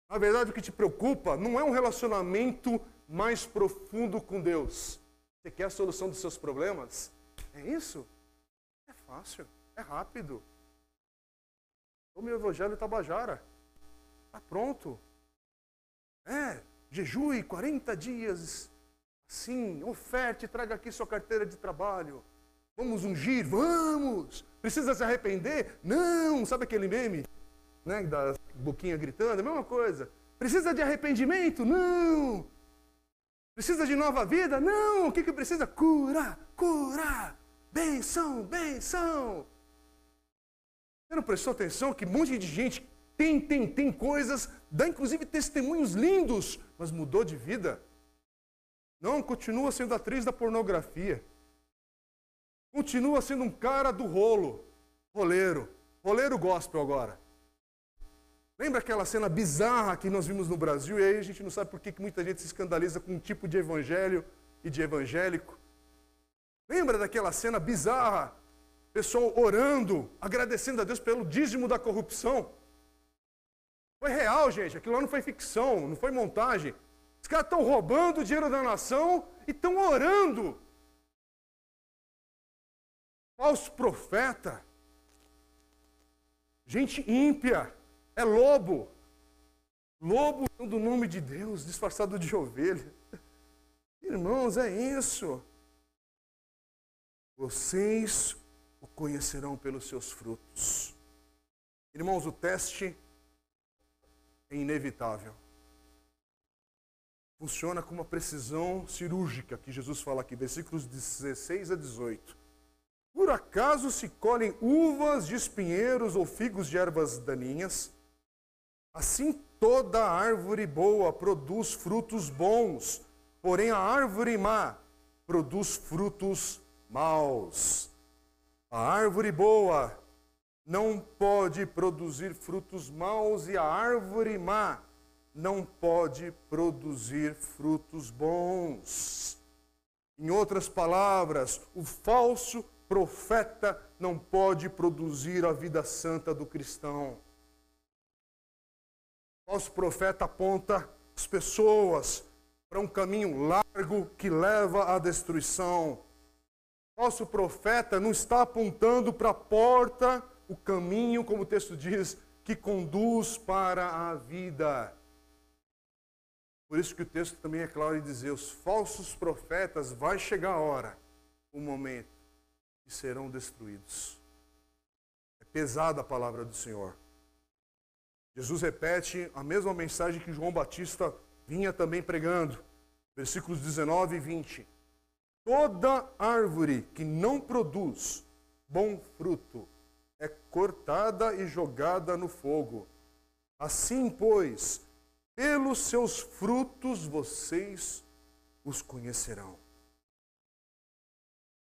Na 0.08 0.18
verdade, 0.18 0.50
o 0.50 0.52
que 0.52 0.60
te 0.60 0.70
preocupa 0.70 1.36
não 1.36 1.58
é 1.58 1.64
um 1.64 1.70
relacionamento 1.70 2.80
mais 3.08 3.44
profundo 3.46 4.20
com 4.20 4.40
Deus. 4.40 5.00
Você 5.40 5.50
quer 5.50 5.64
a 5.64 5.70
solução 5.70 6.08
dos 6.08 6.18
seus 6.18 6.36
problemas? 6.36 7.10
É 7.54 7.60
isso? 7.62 8.06
É 8.86 8.92
fácil, 8.92 9.46
é 9.74 9.80
rápido. 9.80 10.42
O 12.14 12.22
meu 12.22 12.36
evangelho 12.36 12.76
Tabajara. 12.76 13.42
Está 14.26 14.40
pronto. 14.40 14.98
É, 16.24 16.62
jejue 16.90 17.42
40 17.42 17.96
dias. 17.96 18.70
Sim, 19.26 19.82
oferte, 19.82 20.46
traga 20.46 20.74
aqui 20.74 20.92
sua 20.92 21.06
carteira 21.06 21.44
de 21.44 21.56
trabalho. 21.56 22.22
Vamos 22.76 23.04
ungir? 23.04 23.46
Vamos! 23.46 24.44
Precisa 24.60 24.94
se 24.94 25.02
arrepender? 25.02 25.78
Não! 25.82 26.44
Sabe 26.44 26.64
aquele 26.64 26.86
meme? 26.86 27.24
Né, 27.84 28.02
da 28.02 28.34
boquinha 28.54 28.96
gritando? 28.96 29.40
A 29.40 29.42
mesma 29.42 29.64
coisa. 29.64 30.10
Precisa 30.38 30.74
de 30.74 30.82
arrependimento? 30.82 31.64
Não! 31.64 32.46
Precisa 33.54 33.86
de 33.86 33.96
nova 33.96 34.26
vida? 34.26 34.60
Não! 34.60 35.08
O 35.08 35.12
que, 35.12 35.22
que 35.22 35.32
precisa? 35.32 35.66
Curar, 35.66 36.38
curar! 36.54 37.40
Benção, 37.72 38.42
benção! 38.42 39.46
Você 41.08 41.14
não 41.14 41.22
prestou 41.22 41.52
atenção 41.52 41.94
que 41.94 42.04
um 42.04 42.10
monte 42.10 42.36
de 42.36 42.46
gente 42.46 42.86
tem, 43.16 43.40
tem, 43.40 43.66
tem 43.66 43.90
coisas, 43.90 44.50
dá 44.70 44.86
inclusive 44.86 45.24
testemunhos 45.24 45.92
lindos, 45.92 46.60
mas 46.76 46.90
mudou 46.90 47.24
de 47.24 47.36
vida? 47.36 47.80
Não, 49.00 49.22
continua 49.22 49.72
sendo 49.72 49.94
atriz 49.94 50.24
da 50.24 50.32
pornografia. 50.32 51.24
Continua 52.76 53.22
sendo 53.22 53.42
um 53.42 53.50
cara 53.50 53.90
do 53.90 54.04
rolo, 54.04 54.62
roleiro, 55.14 55.66
roleiro 56.04 56.38
gospel 56.38 56.78
agora. 56.82 57.18
Lembra 58.58 58.80
aquela 58.80 59.06
cena 59.06 59.30
bizarra 59.30 59.96
que 59.96 60.10
nós 60.10 60.26
vimos 60.26 60.46
no 60.46 60.58
Brasil? 60.58 61.00
E 61.00 61.02
aí 61.02 61.16
a 61.16 61.22
gente 61.22 61.42
não 61.42 61.48
sabe 61.48 61.70
por 61.70 61.80
que 61.80 61.94
muita 61.98 62.22
gente 62.22 62.42
se 62.42 62.48
escandaliza 62.48 63.00
com 63.00 63.12
um 63.12 63.18
tipo 63.18 63.48
de 63.48 63.56
evangelho 63.56 64.22
e 64.62 64.68
de 64.68 64.82
evangélico. 64.82 65.58
Lembra 66.68 66.98
daquela 66.98 67.32
cena 67.32 67.58
bizarra? 67.58 68.36
Pessoal 68.92 69.32
orando, 69.38 70.10
agradecendo 70.20 70.82
a 70.82 70.84
Deus 70.84 71.00
pelo 71.00 71.24
dízimo 71.24 71.66
da 71.66 71.78
corrupção. 71.78 72.50
Foi 73.98 74.10
real, 74.10 74.50
gente. 74.50 74.76
Aquilo 74.76 74.96
lá 74.96 75.00
não 75.00 75.08
foi 75.08 75.22
ficção, 75.22 75.88
não 75.88 75.96
foi 75.96 76.10
montagem. 76.10 76.74
Os 77.22 77.26
caras 77.26 77.46
estão 77.46 77.62
roubando 77.62 78.20
o 78.20 78.24
dinheiro 78.24 78.50
da 78.50 78.62
nação 78.62 79.26
e 79.48 79.52
estão 79.52 79.78
orando. 79.78 80.65
Falso 83.36 83.70
profeta. 83.72 84.64
Gente 86.66 87.08
ímpia 87.10 87.74
é 88.14 88.24
lobo. 88.24 88.88
Lobo 90.00 90.46
do 90.58 90.78
nome 90.78 91.06
de 91.06 91.20
Deus, 91.20 91.64
disfarçado 91.64 92.18
de 92.18 92.34
ovelha. 92.34 92.92
Irmãos, 94.02 94.56
é 94.56 94.70
isso. 94.70 95.42
Vocês 97.36 98.36
o 98.80 98.86
conhecerão 98.86 99.56
pelos 99.56 99.86
seus 99.86 100.10
frutos. 100.10 100.94
Irmãos, 101.94 102.26
o 102.26 102.32
teste 102.32 102.96
é 104.50 104.56
inevitável. 104.56 105.34
Funciona 107.38 107.82
com 107.82 107.94
uma 107.94 108.04
precisão 108.04 108.86
cirúrgica, 108.86 109.58
que 109.58 109.70
Jesus 109.70 110.00
fala 110.00 110.22
aqui, 110.22 110.34
versículos 110.34 110.86
16 110.86 111.70
a 111.70 111.76
18. 111.76 112.35
Por 113.16 113.30
acaso 113.30 113.90
se 113.90 114.10
colhem 114.10 114.54
uvas 114.60 115.26
de 115.26 115.34
espinheiros 115.34 116.14
ou 116.14 116.26
figos 116.26 116.68
de 116.68 116.76
ervas 116.76 117.18
daninhas? 117.18 117.90
Assim 118.92 119.32
toda 119.58 120.04
árvore 120.04 120.66
boa 120.66 121.10
produz 121.14 121.72
frutos 121.72 122.28
bons, 122.28 123.00
porém 123.40 123.70
a 123.70 123.78
árvore 123.78 124.36
má 124.36 124.76
produz 125.26 125.76
frutos 125.76 126.60
maus. 126.90 127.88
A 128.70 128.80
árvore 128.80 129.32
boa 129.32 129.98
não 130.66 130.98
pode 130.98 131.64
produzir 131.64 132.34
frutos 132.34 132.90
maus 132.90 133.48
e 133.48 133.56
a 133.56 133.64
árvore 133.64 134.36
má 134.36 134.82
não 135.34 135.64
pode 135.64 136.34
produzir 136.50 137.34
frutos 137.34 138.10
bons. 138.10 139.38
Em 140.18 140.30
outras 140.30 140.68
palavras, 140.68 141.62
o 141.74 141.82
falso 141.82 142.62
profeta 142.88 143.80
não 143.98 144.18
pode 144.18 144.68
produzir 144.68 145.44
a 145.44 145.52
vida 145.52 145.82
santa 145.84 146.34
do 146.34 146.46
cristão. 146.46 147.18
O 149.46 149.50
falso 149.52 149.72
profeta 149.72 150.24
aponta 150.24 150.88
as 151.16 151.26
pessoas 151.26 152.24
para 152.68 152.80
um 152.80 152.86
caminho 152.86 153.46
largo 153.46 154.06
que 154.16 154.28
leva 154.28 154.94
à 154.94 154.98
destruição. 154.98 156.04
O 156.96 157.02
falso 157.02 157.26
profeta 157.26 158.00
não 158.00 158.10
está 158.10 158.42
apontando 158.42 159.12
para 159.12 159.30
a 159.30 159.34
porta, 159.34 160.22
o 160.48 160.56
caminho, 160.56 161.24
como 161.24 161.42
o 161.42 161.46
texto 161.46 161.76
diz, 161.76 162.16
que 162.42 162.56
conduz 162.56 163.36
para 163.36 164.10
a 164.10 164.14
vida. 164.14 164.96
Por 166.68 166.78
isso 166.78 166.94
que 166.94 167.02
o 167.02 167.06
texto 167.06 167.36
também 167.38 167.60
é 167.60 167.68
claro 167.68 167.96
em 167.96 168.02
dizer: 168.02 168.30
os 168.30 168.50
falsos 168.50 169.14
profetas, 169.14 169.92
vai 169.92 170.18
chegar 170.18 170.52
a 170.52 170.58
hora, 170.58 170.98
o 171.52 171.60
momento, 171.60 172.15
que 172.86 172.94
serão 172.94 173.28
destruídos. 173.28 174.16
É 175.40 175.44
pesada 175.44 176.00
a 176.00 176.04
palavra 176.04 176.44
do 176.44 176.54
Senhor. 176.54 176.96
Jesus 178.34 178.62
repete 178.62 179.28
a 179.34 179.42
mesma 179.42 179.74
mensagem 179.74 180.20
que 180.20 180.32
João 180.32 180.52
Batista 180.52 181.12
vinha 181.48 181.72
também 181.72 182.00
pregando, 182.00 182.62
versículos 183.16 183.60
19 183.60 184.16
e 184.16 184.20
20. 184.20 184.66
Toda 185.44 186.08
árvore 186.16 186.82
que 186.94 187.04
não 187.04 187.40
produz 187.40 188.24
bom 188.68 189.00
fruto 189.16 189.68
é 190.20 190.28
cortada 190.28 191.34
e 191.34 191.48
jogada 191.48 192.16
no 192.16 192.28
fogo. 192.28 192.86
Assim, 193.58 194.08
pois, 194.08 194.80
pelos 195.34 195.78
seus 195.80 196.20
frutos 196.20 197.04
vocês 197.06 198.04
os 198.64 198.80
conhecerão. 198.80 199.58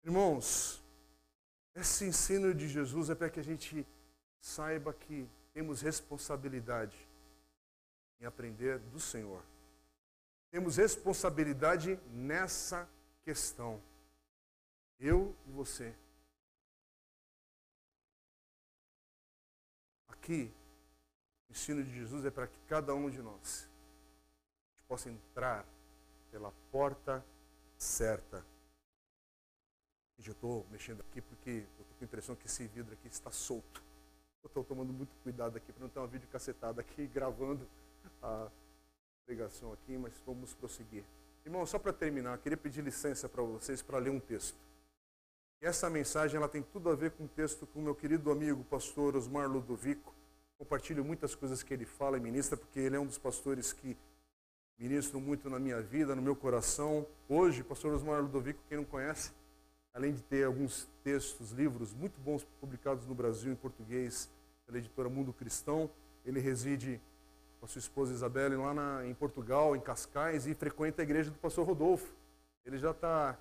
Irmãos, 0.03 0.83
esse 1.77 2.07
ensino 2.07 2.55
de 2.55 2.67
Jesus 2.67 3.11
é 3.11 3.15
para 3.15 3.29
que 3.29 3.39
a 3.39 3.45
gente 3.45 3.87
saiba 4.41 4.95
que 4.95 5.29
temos 5.53 5.83
responsabilidade 5.83 6.97
em 8.19 8.25
aprender 8.25 8.79
do 8.79 8.99
Senhor. 8.99 9.43
Temos 10.51 10.79
responsabilidade 10.79 12.01
nessa 12.11 12.89
questão. 13.23 13.83
Eu 14.99 15.37
e 15.47 15.51
você. 15.51 15.95
Aqui, 20.09 20.51
o 21.47 21.53
ensino 21.53 21.85
de 21.85 21.93
Jesus 21.93 22.25
é 22.25 22.31
para 22.31 22.47
que 22.47 22.59
cada 22.67 22.95
um 22.95 23.11
de 23.11 23.21
nós 23.21 23.69
possa 24.89 25.11
entrar 25.11 25.67
pela 26.31 26.53
porta 26.73 27.23
certa. 27.77 28.43
Eu 30.19 30.33
estou 30.33 30.67
mexendo 30.71 31.01
aqui 31.01 31.21
porque 31.21 31.65
eu 31.79 31.85
com 31.85 31.95
a 32.01 32.05
impressão 32.05 32.35
que 32.35 32.47
esse 32.47 32.67
vidro 32.67 32.93
aqui 32.93 33.09
está 33.09 33.31
solto. 33.31 33.83
Eu 34.43 34.49
estou 34.49 34.65
tomando 34.65 34.93
muito 34.93 35.15
cuidado 35.23 35.57
aqui 35.57 35.73
para 35.73 35.83
não 35.83 35.89
ter 35.89 35.99
uma 35.99 36.07
vídeo 36.07 36.29
cacetada 36.29 36.81
aqui 36.81 37.07
gravando 37.13 37.67
a 38.23 38.51
pregação 39.25 39.73
aqui, 39.73 39.97
mas 39.97 40.13
vamos 40.25 40.55
prosseguir. 40.55 41.05
Irmão, 41.45 41.65
só 41.65 41.79
para 41.79 41.93
terminar, 41.93 42.39
queria 42.39 42.57
pedir 42.57 42.83
licença 42.83 43.29
para 43.29 43.43
vocês 43.43 43.83
para 43.83 43.99
ler 43.99 44.11
um 44.11 44.21
texto. 44.21 44.59
E 45.63 45.67
essa 45.67 45.89
mensagem 45.89 46.37
ela 46.37 46.49
tem 46.49 46.63
tudo 46.63 46.91
a 46.91 46.95
ver 46.95 47.13
com 47.13 47.25
o 47.25 47.29
texto 47.29 47.67
que 47.67 47.79
o 47.79 47.83
meu 47.83 47.95
querido 47.95 48.31
amigo 48.31 48.65
pastor 48.65 49.17
Osmar 49.17 49.49
Ludovico 49.49 50.15
compartilho 50.59 51.05
muitas 51.05 51.35
coisas 51.35 51.63
que 51.63 51.73
ele 51.73 51.85
fala 51.85 52.17
e 52.17 52.21
ministra, 52.21 52.57
porque 52.57 52.81
ele 52.81 52.97
é 52.97 53.01
um 53.01 53.07
dos 53.07 53.19
pastores 53.19 53.73
que 53.73 53.97
ministram 54.79 55.21
muito 55.21 55.49
na 55.49 55.59
minha 55.59 55.81
vida, 55.81 56.15
no 56.15 56.23
meu 56.23 56.35
coração. 56.35 57.07
Hoje, 57.29 57.63
pastor 57.63 57.95
Osmar 57.95 58.21
Ludovico, 58.23 58.61
quem 58.69 58.79
não 58.79 58.85
conhece, 58.85 59.33
além 59.97 60.13
de 60.13 60.23
ter 60.23 60.45
alguns 60.45 60.87
textos, 61.03 61.53
livros 61.53 61.95
muito 61.95 62.21
bons 62.21 62.45
publicados 62.61 63.07
no 63.07 63.15
Brasil 63.15 63.51
em 63.51 63.57
português 63.57 64.31
pela 64.67 64.77
editora 64.77 65.09
Mundo 65.09 65.33
Cristão, 65.33 65.89
ele 66.23 66.39
reside 66.39 67.01
com 67.59 67.65
a 67.65 67.69
sua 67.69 67.79
esposa 67.79 68.13
Isabela 68.13 68.59
lá 68.59 68.75
na, 68.75 69.07
em 69.07 69.15
Portugal, 69.15 69.75
em 69.75 69.81
Cascais, 69.81 70.47
e 70.47 70.55
frequenta 70.55 71.01
a 71.01 71.05
igreja 71.05 71.31
do 71.31 71.39
pastor 71.39 71.67
Rodolfo. 71.67 72.15
Ele 72.67 72.77
já 72.77 72.91
está 72.91 73.39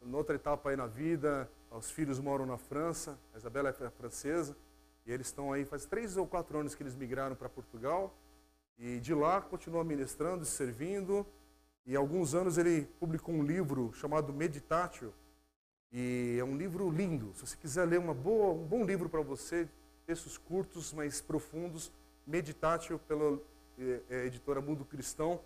em 0.00 0.14
outra 0.14 0.36
etapa 0.36 0.70
aí 0.70 0.76
na 0.76 0.86
vida, 0.86 1.46
os 1.70 1.90
filhos 1.90 2.18
moram 2.18 2.46
na 2.46 2.56
França, 2.56 3.18
a 3.34 3.36
Isabela 3.36 3.68
é 3.68 3.90
francesa, 3.90 4.56
e 5.04 5.12
eles 5.12 5.26
estão 5.26 5.52
aí, 5.52 5.66
faz 5.66 5.84
três 5.84 6.16
ou 6.16 6.26
quatro 6.26 6.58
anos 6.58 6.74
que 6.74 6.82
eles 6.82 6.96
migraram 6.96 7.36
para 7.36 7.48
Portugal. 7.50 8.14
E 8.78 8.98
de 9.00 9.12
lá 9.12 9.42
continua 9.42 9.84
ministrando, 9.84 10.46
servindo. 10.46 11.26
E 11.84 11.94
há 11.94 11.98
alguns 11.98 12.34
anos 12.34 12.56
ele 12.56 12.86
publicou 12.98 13.34
um 13.34 13.42
livro 13.42 13.92
chamado 13.92 14.32
Meditatio. 14.32 15.12
E 15.92 16.36
é 16.38 16.44
um 16.44 16.56
livro 16.56 16.88
lindo. 16.90 17.32
Se 17.34 17.46
você 17.46 17.56
quiser 17.56 17.84
ler 17.84 17.98
uma 17.98 18.14
boa, 18.14 18.54
um 18.54 18.64
bom 18.64 18.84
livro 18.84 19.08
para 19.08 19.20
você, 19.20 19.68
textos 20.06 20.38
curtos, 20.38 20.92
mas 20.92 21.20
profundos, 21.20 21.90
Meditatio, 22.26 22.98
pela 22.98 23.40
é, 23.78 24.00
é, 24.08 24.26
editora 24.26 24.60
Mundo 24.60 24.84
Cristão. 24.84 25.40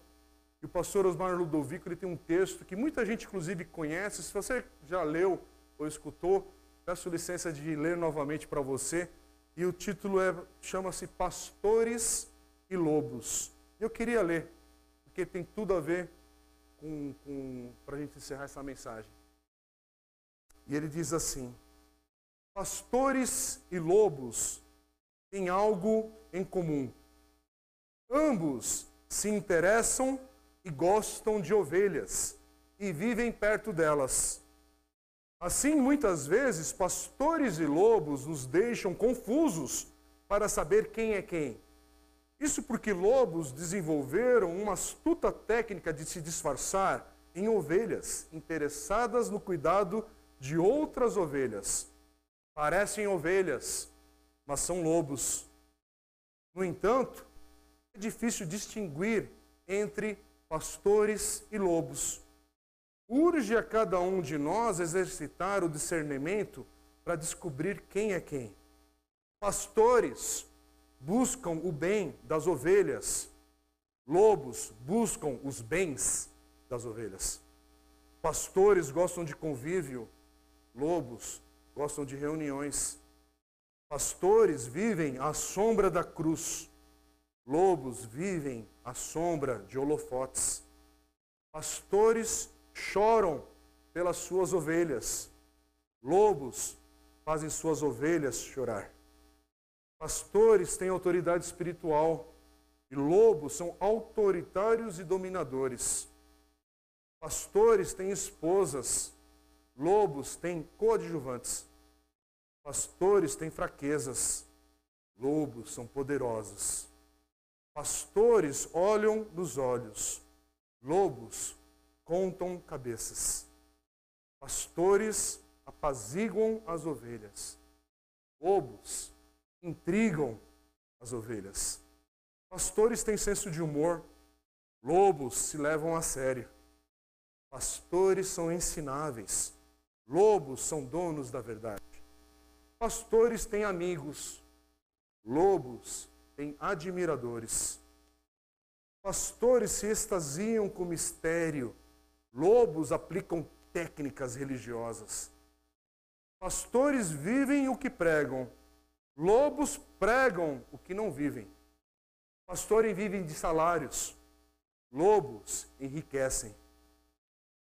E 0.62 0.66
o 0.66 0.68
pastor 0.68 1.06
Osmar 1.06 1.34
Ludovico 1.36 1.88
ele 1.88 1.96
tem 1.96 2.08
um 2.08 2.16
texto 2.16 2.64
que 2.64 2.76
muita 2.76 3.04
gente, 3.04 3.26
inclusive, 3.26 3.64
conhece. 3.64 4.22
Se 4.22 4.32
você 4.32 4.64
já 4.86 5.02
leu 5.02 5.40
ou 5.78 5.86
escutou, 5.86 6.52
peço 6.84 7.08
licença 7.08 7.52
de 7.52 7.74
ler 7.74 7.96
novamente 7.96 8.46
para 8.46 8.60
você 8.60 9.08
e 9.56 9.64
o 9.64 9.72
título 9.72 10.20
é, 10.20 10.34
chama-se 10.60 11.06
Pastores 11.06 12.30
e 12.68 12.76
Lobos. 12.76 13.52
Eu 13.78 13.88
queria 13.88 14.20
ler, 14.20 14.50
porque 15.04 15.24
tem 15.24 15.44
tudo 15.44 15.74
a 15.74 15.80
ver 15.80 16.10
com, 16.78 17.14
com 17.24 17.70
para 17.86 17.96
a 17.96 17.98
gente 18.00 18.16
encerrar 18.16 18.44
essa 18.44 18.62
mensagem. 18.62 19.10
E 20.66 20.74
ele 20.74 20.88
diz 20.88 21.12
assim: 21.12 21.54
Pastores 22.52 23.60
e 23.70 23.78
lobos 23.78 24.62
têm 25.30 25.48
algo 25.48 26.12
em 26.32 26.44
comum. 26.44 26.90
Ambos 28.10 28.86
se 29.08 29.28
interessam 29.28 30.20
e 30.64 30.70
gostam 30.70 31.40
de 31.40 31.52
ovelhas 31.52 32.38
e 32.78 32.92
vivem 32.92 33.30
perto 33.30 33.72
delas. 33.72 34.42
Assim, 35.38 35.74
muitas 35.74 36.26
vezes, 36.26 36.72
pastores 36.72 37.58
e 37.58 37.66
lobos 37.66 38.24
nos 38.24 38.46
deixam 38.46 38.94
confusos 38.94 39.88
para 40.26 40.48
saber 40.48 40.90
quem 40.90 41.14
é 41.14 41.22
quem. 41.22 41.60
Isso 42.40 42.62
porque 42.62 42.92
lobos 42.92 43.52
desenvolveram 43.52 44.56
uma 44.56 44.72
astuta 44.72 45.30
técnica 45.30 45.92
de 45.92 46.04
se 46.04 46.20
disfarçar 46.20 47.14
em 47.34 47.48
ovelhas 47.48 48.26
interessadas 48.32 49.28
no 49.28 49.40
cuidado 49.40 50.06
de 50.44 50.58
outras 50.58 51.16
ovelhas. 51.16 51.90
Parecem 52.52 53.06
ovelhas, 53.06 53.90
mas 54.44 54.60
são 54.60 54.82
lobos. 54.82 55.48
No 56.54 56.62
entanto, 56.62 57.26
é 57.94 57.98
difícil 57.98 58.46
distinguir 58.46 59.30
entre 59.66 60.18
pastores 60.46 61.42
e 61.50 61.56
lobos. 61.56 62.20
Urge 63.08 63.56
a 63.56 63.62
cada 63.62 63.98
um 63.98 64.20
de 64.20 64.36
nós 64.36 64.80
exercitar 64.80 65.64
o 65.64 65.68
discernimento 65.68 66.66
para 67.02 67.16
descobrir 67.16 67.80
quem 67.88 68.12
é 68.12 68.20
quem. 68.20 68.54
Pastores 69.40 70.46
buscam 71.00 71.52
o 71.52 71.72
bem 71.72 72.14
das 72.22 72.46
ovelhas, 72.46 73.30
lobos 74.06 74.74
buscam 74.80 75.38
os 75.42 75.62
bens 75.62 76.30
das 76.68 76.84
ovelhas. 76.84 77.40
Pastores 78.20 78.90
gostam 78.90 79.24
de 79.24 79.34
convívio, 79.34 80.06
lobos 80.74 81.42
gostam 81.74 82.04
de 82.04 82.16
reuniões. 82.16 83.00
Pastores 83.88 84.66
vivem 84.66 85.18
à 85.18 85.32
sombra 85.32 85.90
da 85.90 86.02
cruz, 86.02 86.70
lobos 87.46 88.04
vivem 88.04 88.68
à 88.84 88.92
sombra 88.92 89.60
de 89.68 89.78
holofotes. 89.78 90.64
Pastores 91.52 92.50
choram 92.72 93.46
pelas 93.92 94.16
suas 94.16 94.52
ovelhas. 94.52 95.30
Lobos 96.02 96.76
fazem 97.24 97.48
suas 97.48 97.82
ovelhas 97.82 98.38
chorar. 98.38 98.92
Pastores 99.98 100.76
têm 100.76 100.88
autoridade 100.88 101.44
espiritual 101.44 102.34
e 102.90 102.96
lobos 102.96 103.54
são 103.54 103.76
autoritários 103.80 104.98
e 104.98 105.04
dominadores. 105.04 106.08
Pastores 107.20 107.94
têm 107.94 108.10
esposas, 108.10 109.13
lobos 109.76 110.36
têm 110.36 110.62
coadjuvantes. 110.78 111.66
Pastores 112.62 113.36
têm 113.36 113.50
fraquezas, 113.50 114.46
lobos 115.18 115.72
são 115.72 115.86
poderosos. 115.86 116.88
Pastores 117.72 118.68
olham 118.72 119.24
nos 119.34 119.58
olhos, 119.58 120.22
lobos 120.82 121.56
contam 122.04 122.60
cabeças. 122.60 123.46
Pastores 124.38 125.40
apaziguam 125.66 126.62
as 126.66 126.86
ovelhas, 126.86 127.58
lobos 128.40 129.12
intrigam 129.62 130.38
as 131.00 131.12
ovelhas. 131.12 131.80
Pastores 132.48 133.02
têm 133.02 133.16
senso 133.16 133.50
de 133.50 133.62
humor, 133.62 134.04
lobos 134.82 135.36
se 135.36 135.56
levam 135.56 135.96
a 135.96 136.02
sério. 136.02 136.48
Pastores 137.50 138.28
são 138.28 138.52
ensináveis, 138.52 139.53
lobos 140.06 140.62
são 140.62 140.84
donos 140.84 141.30
da 141.30 141.40
verdade. 141.40 141.82
Pastores 142.78 143.46
têm 143.46 143.64
amigos, 143.64 144.42
lobos 145.24 146.08
têm 146.36 146.56
admiradores. 146.58 147.80
Pastores 149.02 149.70
se 149.70 149.86
extasiam 149.86 150.68
com 150.68 150.84
mistério, 150.84 151.74
lobos 152.32 152.92
aplicam 152.92 153.46
técnicas 153.72 154.34
religiosas. 154.34 155.30
Pastores 156.38 157.10
vivem 157.10 157.68
o 157.68 157.76
que 157.76 157.88
pregam, 157.88 158.50
lobos 159.16 159.78
pregam 159.98 160.62
o 160.70 160.78
que 160.78 160.92
não 160.94 161.10
vivem. 161.10 161.48
Pastores 162.46 162.94
vivem 162.94 163.24
de 163.24 163.32
salários, 163.32 164.16
lobos 164.92 165.66
enriquecem. 165.80 166.54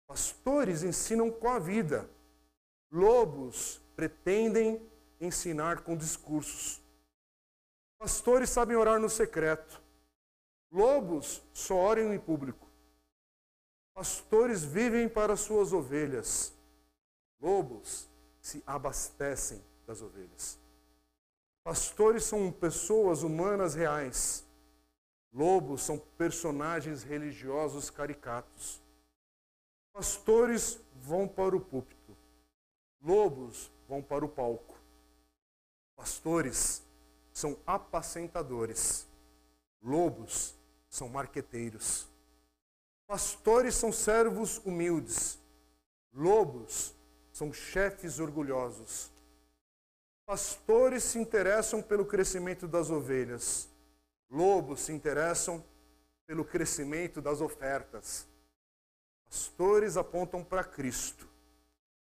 Pastores 0.05 0.83
ensinam 0.83 1.31
com 1.31 1.49
a 1.49 1.59
vida, 1.59 2.09
lobos 2.91 3.81
pretendem 3.95 4.81
ensinar 5.19 5.81
com 5.81 5.95
discursos. 5.95 6.81
Pastores 7.97 8.49
sabem 8.49 8.77
orar 8.77 8.99
no 8.99 9.09
secreto, 9.09 9.81
lobos 10.71 11.41
só 11.53 11.75
oram 11.75 12.13
em 12.13 12.19
público. 12.19 12.67
Pastores 13.93 14.63
vivem 14.63 15.09
para 15.09 15.35
suas 15.35 15.73
ovelhas, 15.73 16.53
lobos 17.41 18.07
se 18.39 18.63
abastecem 18.65 19.63
das 19.87 20.01
ovelhas. 20.01 20.59
Pastores 21.63 22.23
são 22.23 22.51
pessoas 22.51 23.23
humanas 23.23 23.73
reais, 23.73 24.45
lobos 25.33 25.81
são 25.81 25.97
personagens 25.97 27.03
religiosos 27.03 27.89
caricatos. 27.89 28.81
Pastores 29.91 30.79
vão 30.93 31.27
para 31.27 31.55
o 31.55 31.59
púlpito, 31.59 31.96
lobos 33.07 33.71
vão 33.87 34.01
para 34.01 34.25
o 34.25 34.27
palco. 34.27 34.75
Pastores 35.95 36.83
são 37.31 37.57
apacentadores, 37.65 39.07
lobos 39.81 40.53
são 40.89 41.07
marqueteiros. 41.07 42.05
Pastores 43.07 43.75
são 43.75 43.93
servos 43.93 44.57
humildes, 44.65 45.39
lobos 46.13 46.93
são 47.31 47.53
chefes 47.53 48.19
orgulhosos. 48.19 49.09
Pastores 50.25 51.03
se 51.03 51.17
interessam 51.17 51.81
pelo 51.81 52.05
crescimento 52.05 52.67
das 52.67 52.89
ovelhas, 52.89 53.69
lobos 54.29 54.81
se 54.81 54.91
interessam 54.91 55.63
pelo 56.25 56.43
crescimento 56.43 57.21
das 57.21 57.39
ofertas. 57.39 58.27
Pastores 59.29 59.95
apontam 59.95 60.43
para 60.43 60.65
Cristo. 60.65 61.26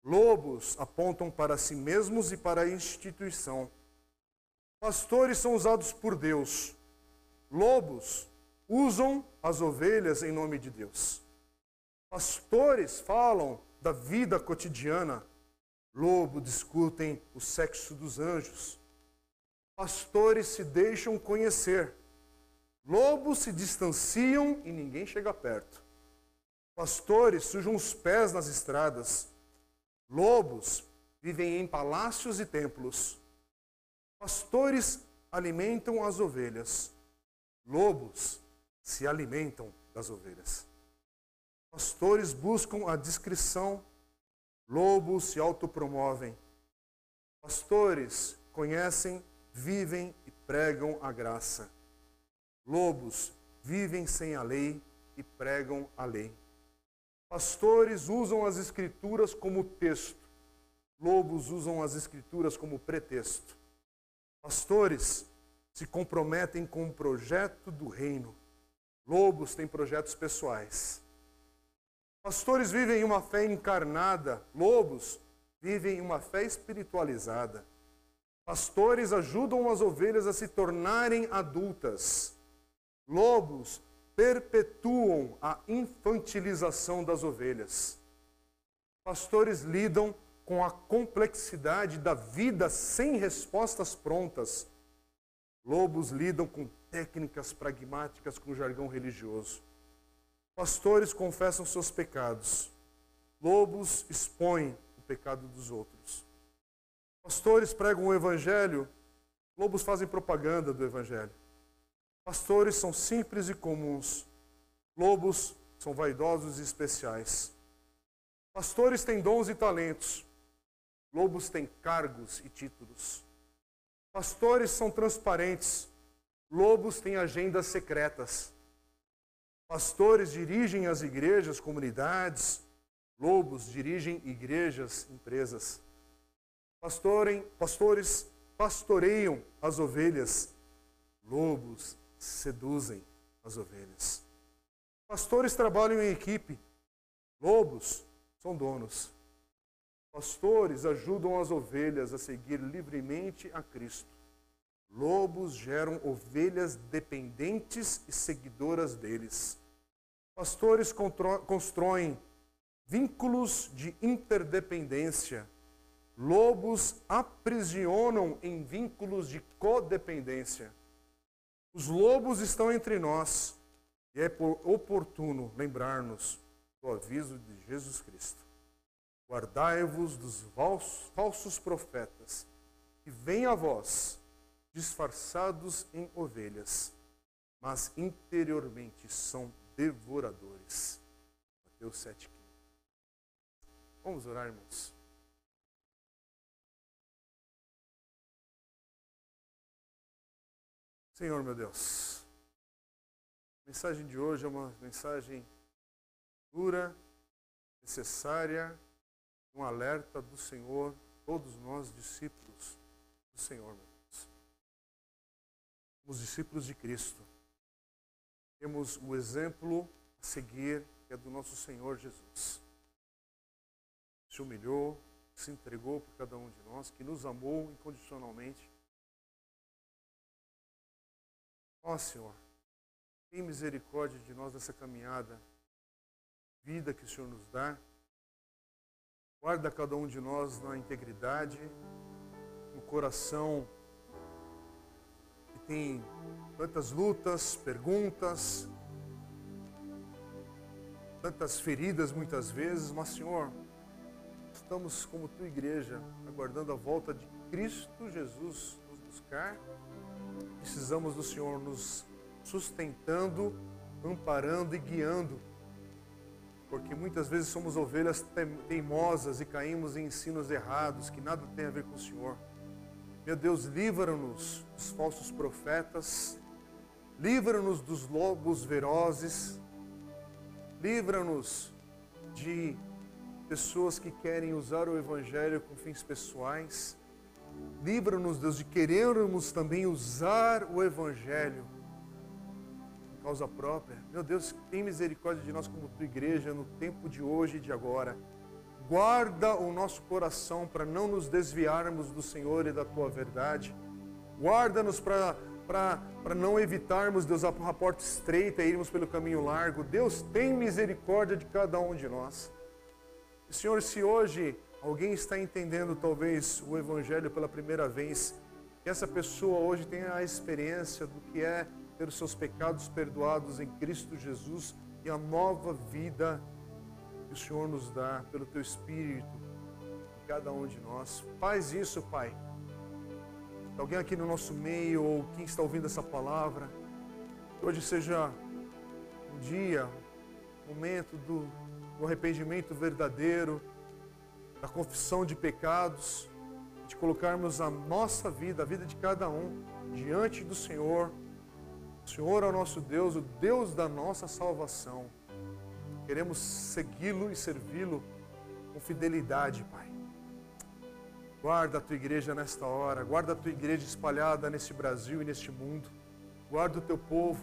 Lobos 0.04 0.76
apontam 0.80 1.30
para 1.30 1.58
si 1.58 1.76
mesmos 1.76 2.32
e 2.32 2.38
para 2.38 2.62
a 2.62 2.70
instituição. 2.70 3.70
Pastores 4.80 5.38
são 5.38 5.56
usados 5.56 5.92
por 5.92 6.16
Deus. 6.16 6.76
Lobos 7.50 8.28
usam 8.68 9.26
as 9.42 9.62
ovelhas 9.62 10.24
em 10.24 10.32
nome 10.32 10.60
de 10.60 10.70
Deus. 10.70 11.22
Pastores 12.10 13.00
falam 13.00 13.60
da 13.82 13.92
vida 13.92 14.40
cotidiana. 14.40 15.24
Lobo 15.94 16.40
discutem 16.40 17.22
o 17.34 17.42
sexo 17.42 17.96
dos 17.96 18.20
anjos. 18.20 18.80
Pastores 19.76 20.48
se 20.48 20.64
deixam 20.64 21.18
conhecer. 21.18 21.94
Lobos 22.86 23.40
se 23.40 23.52
distanciam 23.52 24.62
e 24.64 24.72
ninguém 24.72 25.06
chega 25.06 25.34
perto. 25.34 25.84
Pastores 26.76 27.46
sujam 27.46 27.76
os 27.76 27.94
pés 27.94 28.32
nas 28.32 28.48
estradas. 28.48 29.28
Lobos 30.10 30.84
vivem 31.22 31.58
em 31.60 31.68
palácios 31.68 32.40
e 32.40 32.46
templos. 32.46 33.20
Pastores 34.18 35.06
alimentam 35.32 36.04
as 36.04 36.20
ovelhas. 36.20 36.94
Lobos 37.66 38.42
se 38.82 39.06
alimentam 39.06 39.74
das 39.94 40.10
ovelhas. 40.10 40.66
Pastores 41.70 42.34
buscam 42.34 42.90
a 42.90 42.96
discrição. 42.96 43.84
Lobos 44.70 45.26
se 45.26 45.40
autopromovem. 45.40 46.38
Pastores 47.42 48.38
conhecem, 48.52 49.24
vivem 49.54 50.16
e 50.26 50.32
pregam 50.32 50.98
a 51.02 51.12
graça. 51.12 51.70
Lobos 52.66 53.34
vivem 53.62 54.08
sem 54.08 54.36
a 54.36 54.42
lei 54.42 54.82
e 55.16 55.24
pregam 55.24 55.90
a 55.96 56.06
lei. 56.06 56.34
Pastores 57.30 58.08
usam 58.08 58.46
as 58.46 58.58
escrituras 58.58 59.34
como 59.34 59.64
texto, 59.64 60.28
lobos 61.00 61.52
usam 61.52 61.84
as 61.84 61.94
escrituras 61.94 62.56
como 62.56 62.80
pretexto. 62.80 63.58
Pastores 64.42 65.26
se 65.74 65.86
comprometem 65.86 66.66
com 66.66 66.88
o 66.88 66.94
projeto 66.94 67.70
do 67.70 67.90
reino, 67.90 68.34
lobos 69.06 69.56
têm 69.56 69.68
projetos 69.68 70.16
pessoais. 70.16 71.02
Pastores 72.24 72.72
vivem 72.72 73.04
uma 73.04 73.22
fé 73.22 73.46
encarnada, 73.46 74.42
lobos 74.56 75.20
vivem 75.62 76.00
uma 76.00 76.20
fé 76.20 76.44
espiritualizada. 76.44 77.66
Pastores 78.46 79.12
ajudam 79.12 79.70
as 79.70 79.82
ovelhas 79.82 80.26
a 80.28 80.32
se 80.32 80.48
tornarem 80.48 81.28
adultas. 81.30 82.38
Lobos 83.06 83.82
perpetuam 84.18 85.38
a 85.40 85.60
infantilização 85.68 87.04
das 87.04 87.24
ovelhas. 87.24 88.00
Pastores 89.04 89.62
lidam 89.62 90.14
com 90.44 90.66
a 90.66 90.72
complexidade 90.72 92.00
da 92.00 92.16
vida 92.16 92.68
sem 92.68 93.18
respostas 93.18 93.94
prontas. 93.94 94.68
Lobos 95.64 96.10
lidam 96.10 96.48
com 96.48 96.68
técnicas 96.90 97.54
pragmáticas 97.54 98.40
com 98.40 98.56
jargão 98.56 98.88
religioso. 98.88 99.62
Pastores 100.56 101.14
confessam 101.14 101.64
seus 101.64 101.92
pecados. 101.92 102.72
Lobos 103.40 104.04
expõem 104.10 104.76
o 104.98 105.02
pecado 105.04 105.48
dos 105.50 105.70
outros. 105.70 106.26
Pastores 107.22 107.72
pregam 107.72 108.08
o 108.08 108.14
evangelho. 108.16 108.90
Lobos 109.56 109.84
fazem 109.84 110.08
propaganda 110.08 110.74
do 110.74 110.84
evangelho. 110.84 111.32
Pastores 112.28 112.76
são 112.76 112.92
simples 112.92 113.48
e 113.48 113.54
comuns. 113.54 114.28
Lobos 114.98 115.56
são 115.80 115.94
vaidosos 115.94 116.60
e 116.60 116.62
especiais. 116.62 117.54
Pastores 118.52 119.06
têm 119.06 119.22
dons 119.22 119.48
e 119.48 119.56
talentos. 119.56 120.26
Lobos 121.14 121.48
têm 121.48 121.70
cargos 121.82 122.42
e 122.44 122.50
títulos. 122.50 123.24
Pastores 124.12 124.72
são 124.72 124.92
transparentes. 124.92 125.88
Lobos 126.52 127.00
têm 127.00 127.16
agendas 127.16 127.68
secretas. 127.68 128.52
Pastores 129.66 130.34
dirigem 130.34 130.86
as 130.86 131.04
igrejas, 131.04 131.62
comunidades. 131.62 132.62
Lobos 133.18 133.72
dirigem 133.72 134.22
igrejas, 134.26 135.08
empresas. 135.10 135.80
Pastorem, 136.82 137.42
pastores 137.58 138.30
pastoreiam 138.58 139.42
as 139.62 139.80
ovelhas. 139.80 140.54
Lobos 141.24 141.96
seduzem 142.18 143.04
as 143.44 143.58
ovelhas. 143.58 144.24
Pastores 145.08 145.56
trabalham 145.56 146.02
em 146.02 146.12
equipe, 146.12 146.60
lobos 147.40 148.06
são 148.40 148.56
donos. 148.56 149.12
Pastores 150.12 150.86
ajudam 150.86 151.40
as 151.40 151.52
ovelhas 151.52 152.14
a 152.14 152.18
seguir 152.18 152.60
livremente 152.60 153.50
a 153.54 153.62
Cristo. 153.62 154.10
Lobos 154.90 155.54
geram 155.54 156.02
ovelhas 156.04 156.76
dependentes 156.76 158.02
e 158.08 158.12
seguidoras 158.12 158.96
deles. 158.96 159.60
Pastores 160.34 160.94
constroem 161.46 162.18
vínculos 162.86 163.70
de 163.76 163.96
interdependência. 164.02 165.48
Lobos 166.18 166.96
aprisionam 167.08 168.38
em 168.42 168.64
vínculos 168.64 169.30
de 169.30 169.40
codependência. 169.60 170.74
Os 171.78 171.86
lobos 171.86 172.40
estão 172.40 172.72
entre 172.72 172.98
nós 172.98 173.56
e 174.16 174.20
é 174.20 174.36
oportuno 174.64 175.54
lembrar-nos 175.56 176.40
do 176.82 176.90
aviso 176.90 177.38
de 177.38 177.56
Jesus 177.68 178.02
Cristo. 178.02 178.44
Guardai-vos 179.30 180.18
dos 180.18 180.44
falsos 181.14 181.60
profetas 181.60 182.48
que 183.04 183.12
vêm 183.12 183.46
a 183.46 183.54
vós, 183.54 184.20
disfarçados 184.74 185.86
em 185.94 186.10
ovelhas, 186.16 186.92
mas 187.62 187.92
interiormente 187.96 189.08
são 189.08 189.54
devoradores. 189.76 191.00
Mateus 191.64 191.96
7,15. 192.04 192.28
Vamos 194.04 194.26
orar, 194.26 194.48
irmãos. 194.48 194.97
Senhor 201.18 201.42
meu 201.42 201.56
Deus, 201.56 202.24
a 203.64 203.70
mensagem 203.72 204.06
de 204.06 204.20
hoje 204.20 204.46
é 204.46 204.48
uma 204.48 204.72
mensagem 204.80 205.44
dura, 206.54 206.96
necessária, 207.82 208.80
um 209.56 209.64
alerta 209.64 210.22
do 210.22 210.38
Senhor, 210.38 210.94
todos 211.26 211.58
nós 211.58 211.92
discípulos 211.92 212.78
do 213.34 213.42
Senhor, 213.42 213.66
meu 213.66 213.84
Deus. 213.84 214.30
Os 216.06 216.20
discípulos 216.20 216.68
de 216.68 216.76
Cristo. 216.76 217.26
Temos 218.60 218.98
o 218.98 219.16
exemplo 219.16 219.90
a 220.22 220.24
seguir, 220.24 220.86
que 221.08 221.14
é 221.16 221.18
do 221.18 221.32
nosso 221.32 221.56
Senhor 221.56 221.98
Jesus. 221.98 222.62
Se 224.30 224.40
humilhou, 224.40 225.02
se 225.34 225.50
entregou 225.50 226.00
por 226.00 226.16
cada 226.16 226.38
um 226.38 226.52
de 226.52 226.62
nós, 226.62 226.92
que 226.92 227.04
nos 227.04 227.26
amou 227.26 227.72
incondicionalmente 227.72 228.77
Ó 231.88 231.94
oh, 231.94 231.98
Senhor, 231.98 232.34
tem 233.32 233.42
misericórdia 233.42 234.20
de 234.20 234.34
nós 234.34 234.54
nessa 234.54 234.74
caminhada, 234.74 235.42
vida 236.62 236.94
que 236.94 237.06
o 237.06 237.08
Senhor 237.08 237.30
nos 237.30 237.48
dá. 237.48 237.78
Guarda 239.40 239.72
cada 239.72 239.96
um 239.96 240.06
de 240.06 240.20
nós 240.20 240.62
na 240.62 240.78
integridade, 240.78 241.58
no 242.76 242.82
coração 242.82 243.66
que 245.48 245.60
tem 245.60 246.04
tantas 246.58 246.92
lutas, 246.92 247.56
perguntas, 247.56 248.68
tantas 251.22 251.58
feridas 251.58 252.12
muitas 252.12 252.52
vezes, 252.52 252.92
mas 252.92 253.08
Senhor, 253.08 253.50
estamos 254.52 255.06
como 255.06 255.30
tua 255.30 255.48
igreja, 255.48 256.04
aguardando 256.28 256.74
a 256.74 256.76
volta 256.76 257.14
de 257.14 257.26
Cristo 257.50 258.12
Jesus 258.12 258.78
nos 258.90 259.00
buscar 259.06 259.58
Precisamos 260.68 261.16
do 261.16 261.24
Senhor 261.24 261.58
nos 261.62 262.06
sustentando, 262.44 263.56
amparando 264.04 264.76
e 264.76 264.78
guiando. 264.78 265.40
Porque 266.70 266.94
muitas 266.94 267.30
vezes 267.30 267.48
somos 267.48 267.78
ovelhas 267.78 268.26
teimosas 268.68 269.40
e 269.40 269.46
caímos 269.46 269.96
em 269.96 270.08
ensinos 270.08 270.52
errados 270.52 271.10
que 271.10 271.22
nada 271.22 271.48
tem 271.56 271.68
a 271.68 271.70
ver 271.70 271.86
com 271.86 271.96
o 271.96 271.98
Senhor. 271.98 272.38
Meu 273.26 273.38
Deus, 273.38 273.64
livra-nos 273.64 274.66
dos 274.76 274.90
falsos 274.90 275.32
profetas, 275.32 276.38
livra-nos 277.18 277.82
dos 277.82 278.06
lobos 278.10 278.66
ferozes, 278.66 279.62
livra-nos 280.82 281.74
de 282.34 282.76
pessoas 283.48 283.98
que 283.98 284.12
querem 284.12 284.54
usar 284.54 284.90
o 284.90 284.98
Evangelho 284.98 285.62
com 285.62 285.78
fins 285.78 286.04
pessoais. 286.04 286.97
Livra-nos, 287.84 288.40
Deus, 288.40 288.58
de 288.58 288.66
querermos 288.66 289.52
também 289.52 289.86
usar 289.86 290.64
o 290.64 290.84
Evangelho 290.84 291.66
por 293.16 293.24
causa 293.24 293.48
própria. 293.48 293.98
Meu 294.12 294.24
Deus, 294.24 294.56
tem 294.72 294.84
misericórdia 294.84 295.44
de 295.44 295.54
nós 295.54 295.68
como 295.68 295.88
tua 295.90 296.06
igreja 296.06 296.54
no 296.54 296.66
tempo 296.80 297.08
de 297.08 297.22
hoje 297.22 297.58
e 297.58 297.60
de 297.60 297.72
agora. 297.72 298.18
Guarda 298.90 299.56
o 299.56 299.72
nosso 299.72 300.02
coração 300.04 300.66
para 300.66 300.86
não 300.86 301.08
nos 301.08 301.28
desviarmos 301.28 302.12
do 302.12 302.22
Senhor 302.22 302.68
e 302.68 302.72
da 302.72 302.86
tua 302.86 303.10
verdade. 303.10 303.76
Guarda-nos 304.40 305.00
para 305.00 305.36
não 306.36 306.60
evitarmos, 306.60 307.26
Deus, 307.26 307.44
a 307.44 307.52
porta 307.52 308.02
estreita 308.02 308.64
e 308.64 308.70
irmos 308.70 308.90
pelo 308.90 309.06
caminho 309.06 309.44
largo. 309.44 309.84
Deus, 309.84 310.22
tem 310.34 310.54
misericórdia 310.54 311.36
de 311.36 311.46
cada 311.46 311.80
um 311.80 311.94
de 311.96 312.08
nós. 312.08 312.52
Senhor, 313.50 313.82
se 313.82 314.04
hoje 314.04 314.58
Alguém 314.82 315.12
está 315.12 315.40
entendendo 315.40 315.96
talvez 315.96 316.64
o 316.68 316.78
Evangelho 316.78 317.32
pela 317.32 317.50
primeira 317.50 317.90
vez. 317.90 318.40
Que 318.84 318.90
essa 318.90 319.08
pessoa 319.08 319.60
hoje 319.60 319.86
tenha 319.86 320.14
a 320.14 320.24
experiência 320.24 321.06
do 321.06 321.20
que 321.32 321.42
é 321.42 321.68
ter 321.98 322.08
os 322.08 322.18
seus 322.18 322.36
pecados 322.36 322.88
perdoados 322.88 323.60
em 323.60 323.68
Cristo 323.68 324.16
Jesus 324.16 324.76
e 325.04 325.10
a 325.10 325.18
nova 325.18 325.74
vida 325.74 326.42
que 327.28 327.34
o 327.34 327.36
Senhor 327.36 327.68
nos 327.68 327.90
dá 327.92 328.24
pelo 328.32 328.46
Teu 328.46 328.62
Espírito 328.62 329.28
em 330.24 330.28
cada 330.28 330.52
um 330.52 330.68
de 330.68 330.80
nós. 330.80 331.24
Faz 331.40 331.74
isso, 331.74 332.02
Pai. 332.04 332.36
Alguém 333.78 333.98
aqui 333.98 334.16
no 334.16 334.26
nosso 334.26 334.54
meio 334.54 335.04
ou 335.04 335.26
quem 335.36 335.46
está 335.46 335.62
ouvindo 335.62 335.86
essa 335.86 336.02
palavra, 336.02 336.70
que 337.60 337.66
hoje 337.66 337.82
seja 337.82 338.32
um 339.34 339.40
dia, 339.40 339.88
um 340.66 340.74
momento 340.74 341.16
do, 341.18 341.48
do 342.00 342.06
arrependimento 342.06 342.74
verdadeiro 342.74 343.62
da 344.68 344.74
confissão 344.74 345.26
de 345.26 345.34
pecados, 345.34 346.30
de 346.88 346.96
colocarmos 346.98 347.62
a 347.62 347.70
nossa 347.70 348.30
vida, 348.30 348.64
a 348.64 348.66
vida 348.66 348.86
de 348.86 348.98
cada 348.98 349.30
um, 349.30 349.64
diante 349.94 350.44
do 350.44 350.54
Senhor. 350.54 351.10
O 352.06 352.10
Senhor 352.10 352.44
é 352.44 352.48
o 352.48 352.52
nosso 352.52 352.82
Deus, 352.82 353.16
o 353.16 353.22
Deus 353.22 353.74
da 353.74 353.88
nossa 353.88 354.28
salvação. 354.28 355.06
Queremos 356.06 356.38
segui-lo 356.38 357.32
e 357.32 357.36
servi-lo 357.36 358.04
com 358.74 358.80
fidelidade, 358.80 359.64
Pai. 359.72 359.90
Guarda 361.42 361.78
a 361.78 361.82
tua 361.82 361.96
igreja 361.96 362.36
nesta 362.36 362.66
hora, 362.66 363.06
guarda 363.06 363.32
a 363.32 363.36
tua 363.36 363.52
igreja 363.52 363.86
espalhada 363.86 364.50
neste 364.50 364.74
Brasil 364.74 365.22
e 365.22 365.26
neste 365.26 365.50
mundo. 365.50 365.90
Guarda 366.50 366.80
o 366.80 366.82
teu 366.82 366.98
povo. 366.98 367.42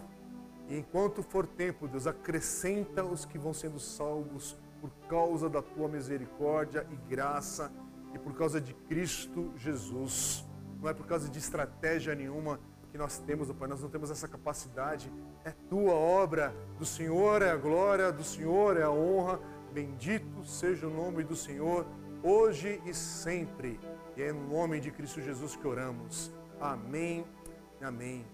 E 0.67 0.77
enquanto 0.77 1.23
for 1.23 1.47
tempo, 1.47 1.87
Deus, 1.87 2.05
acrescenta 2.05 3.03
os 3.03 3.25
que 3.25 3.39
vão 3.39 3.53
sendo 3.53 3.79
salvos 3.79 4.55
por 4.85 5.07
causa 5.07 5.49
da 5.49 5.61
tua 5.61 5.87
misericórdia 5.87 6.85
e 6.91 6.95
graça 7.09 7.71
e 8.13 8.19
por 8.19 8.33
causa 8.33 8.61
de 8.61 8.73
Cristo 8.73 9.51
Jesus. 9.57 10.45
Não 10.81 10.89
é 10.89 10.93
por 10.93 11.05
causa 11.07 11.27
de 11.27 11.39
estratégia 11.39 12.13
nenhuma 12.13 12.59
que 12.91 12.97
nós 12.97 13.17
temos, 13.19 13.51
Pai, 13.51 13.67
nós 13.67 13.81
não 13.81 13.89
temos 13.89 14.11
essa 14.11 14.27
capacidade. 14.27 15.11
É 15.43 15.51
tua 15.69 15.93
obra, 15.93 16.53
do 16.77 16.85
Senhor 16.85 17.41
é 17.41 17.51
a 17.51 17.57
glória, 17.57 18.11
do 18.11 18.23
Senhor 18.23 18.77
é 18.77 18.83
a 18.83 18.91
honra. 18.91 19.39
Bendito 19.73 20.45
seja 20.45 20.87
o 20.87 20.89
nome 20.89 21.23
do 21.23 21.35
Senhor, 21.35 21.85
hoje 22.23 22.81
e 22.85 22.93
sempre. 22.93 23.79
E 24.15 24.21
é 24.21 24.31
no 24.31 24.47
nome 24.47 24.79
de 24.79 24.91
Cristo 24.91 25.19
Jesus 25.21 25.55
que 25.55 25.67
oramos. 25.67 26.31
Amém. 26.61 27.25
Amém. 27.81 28.25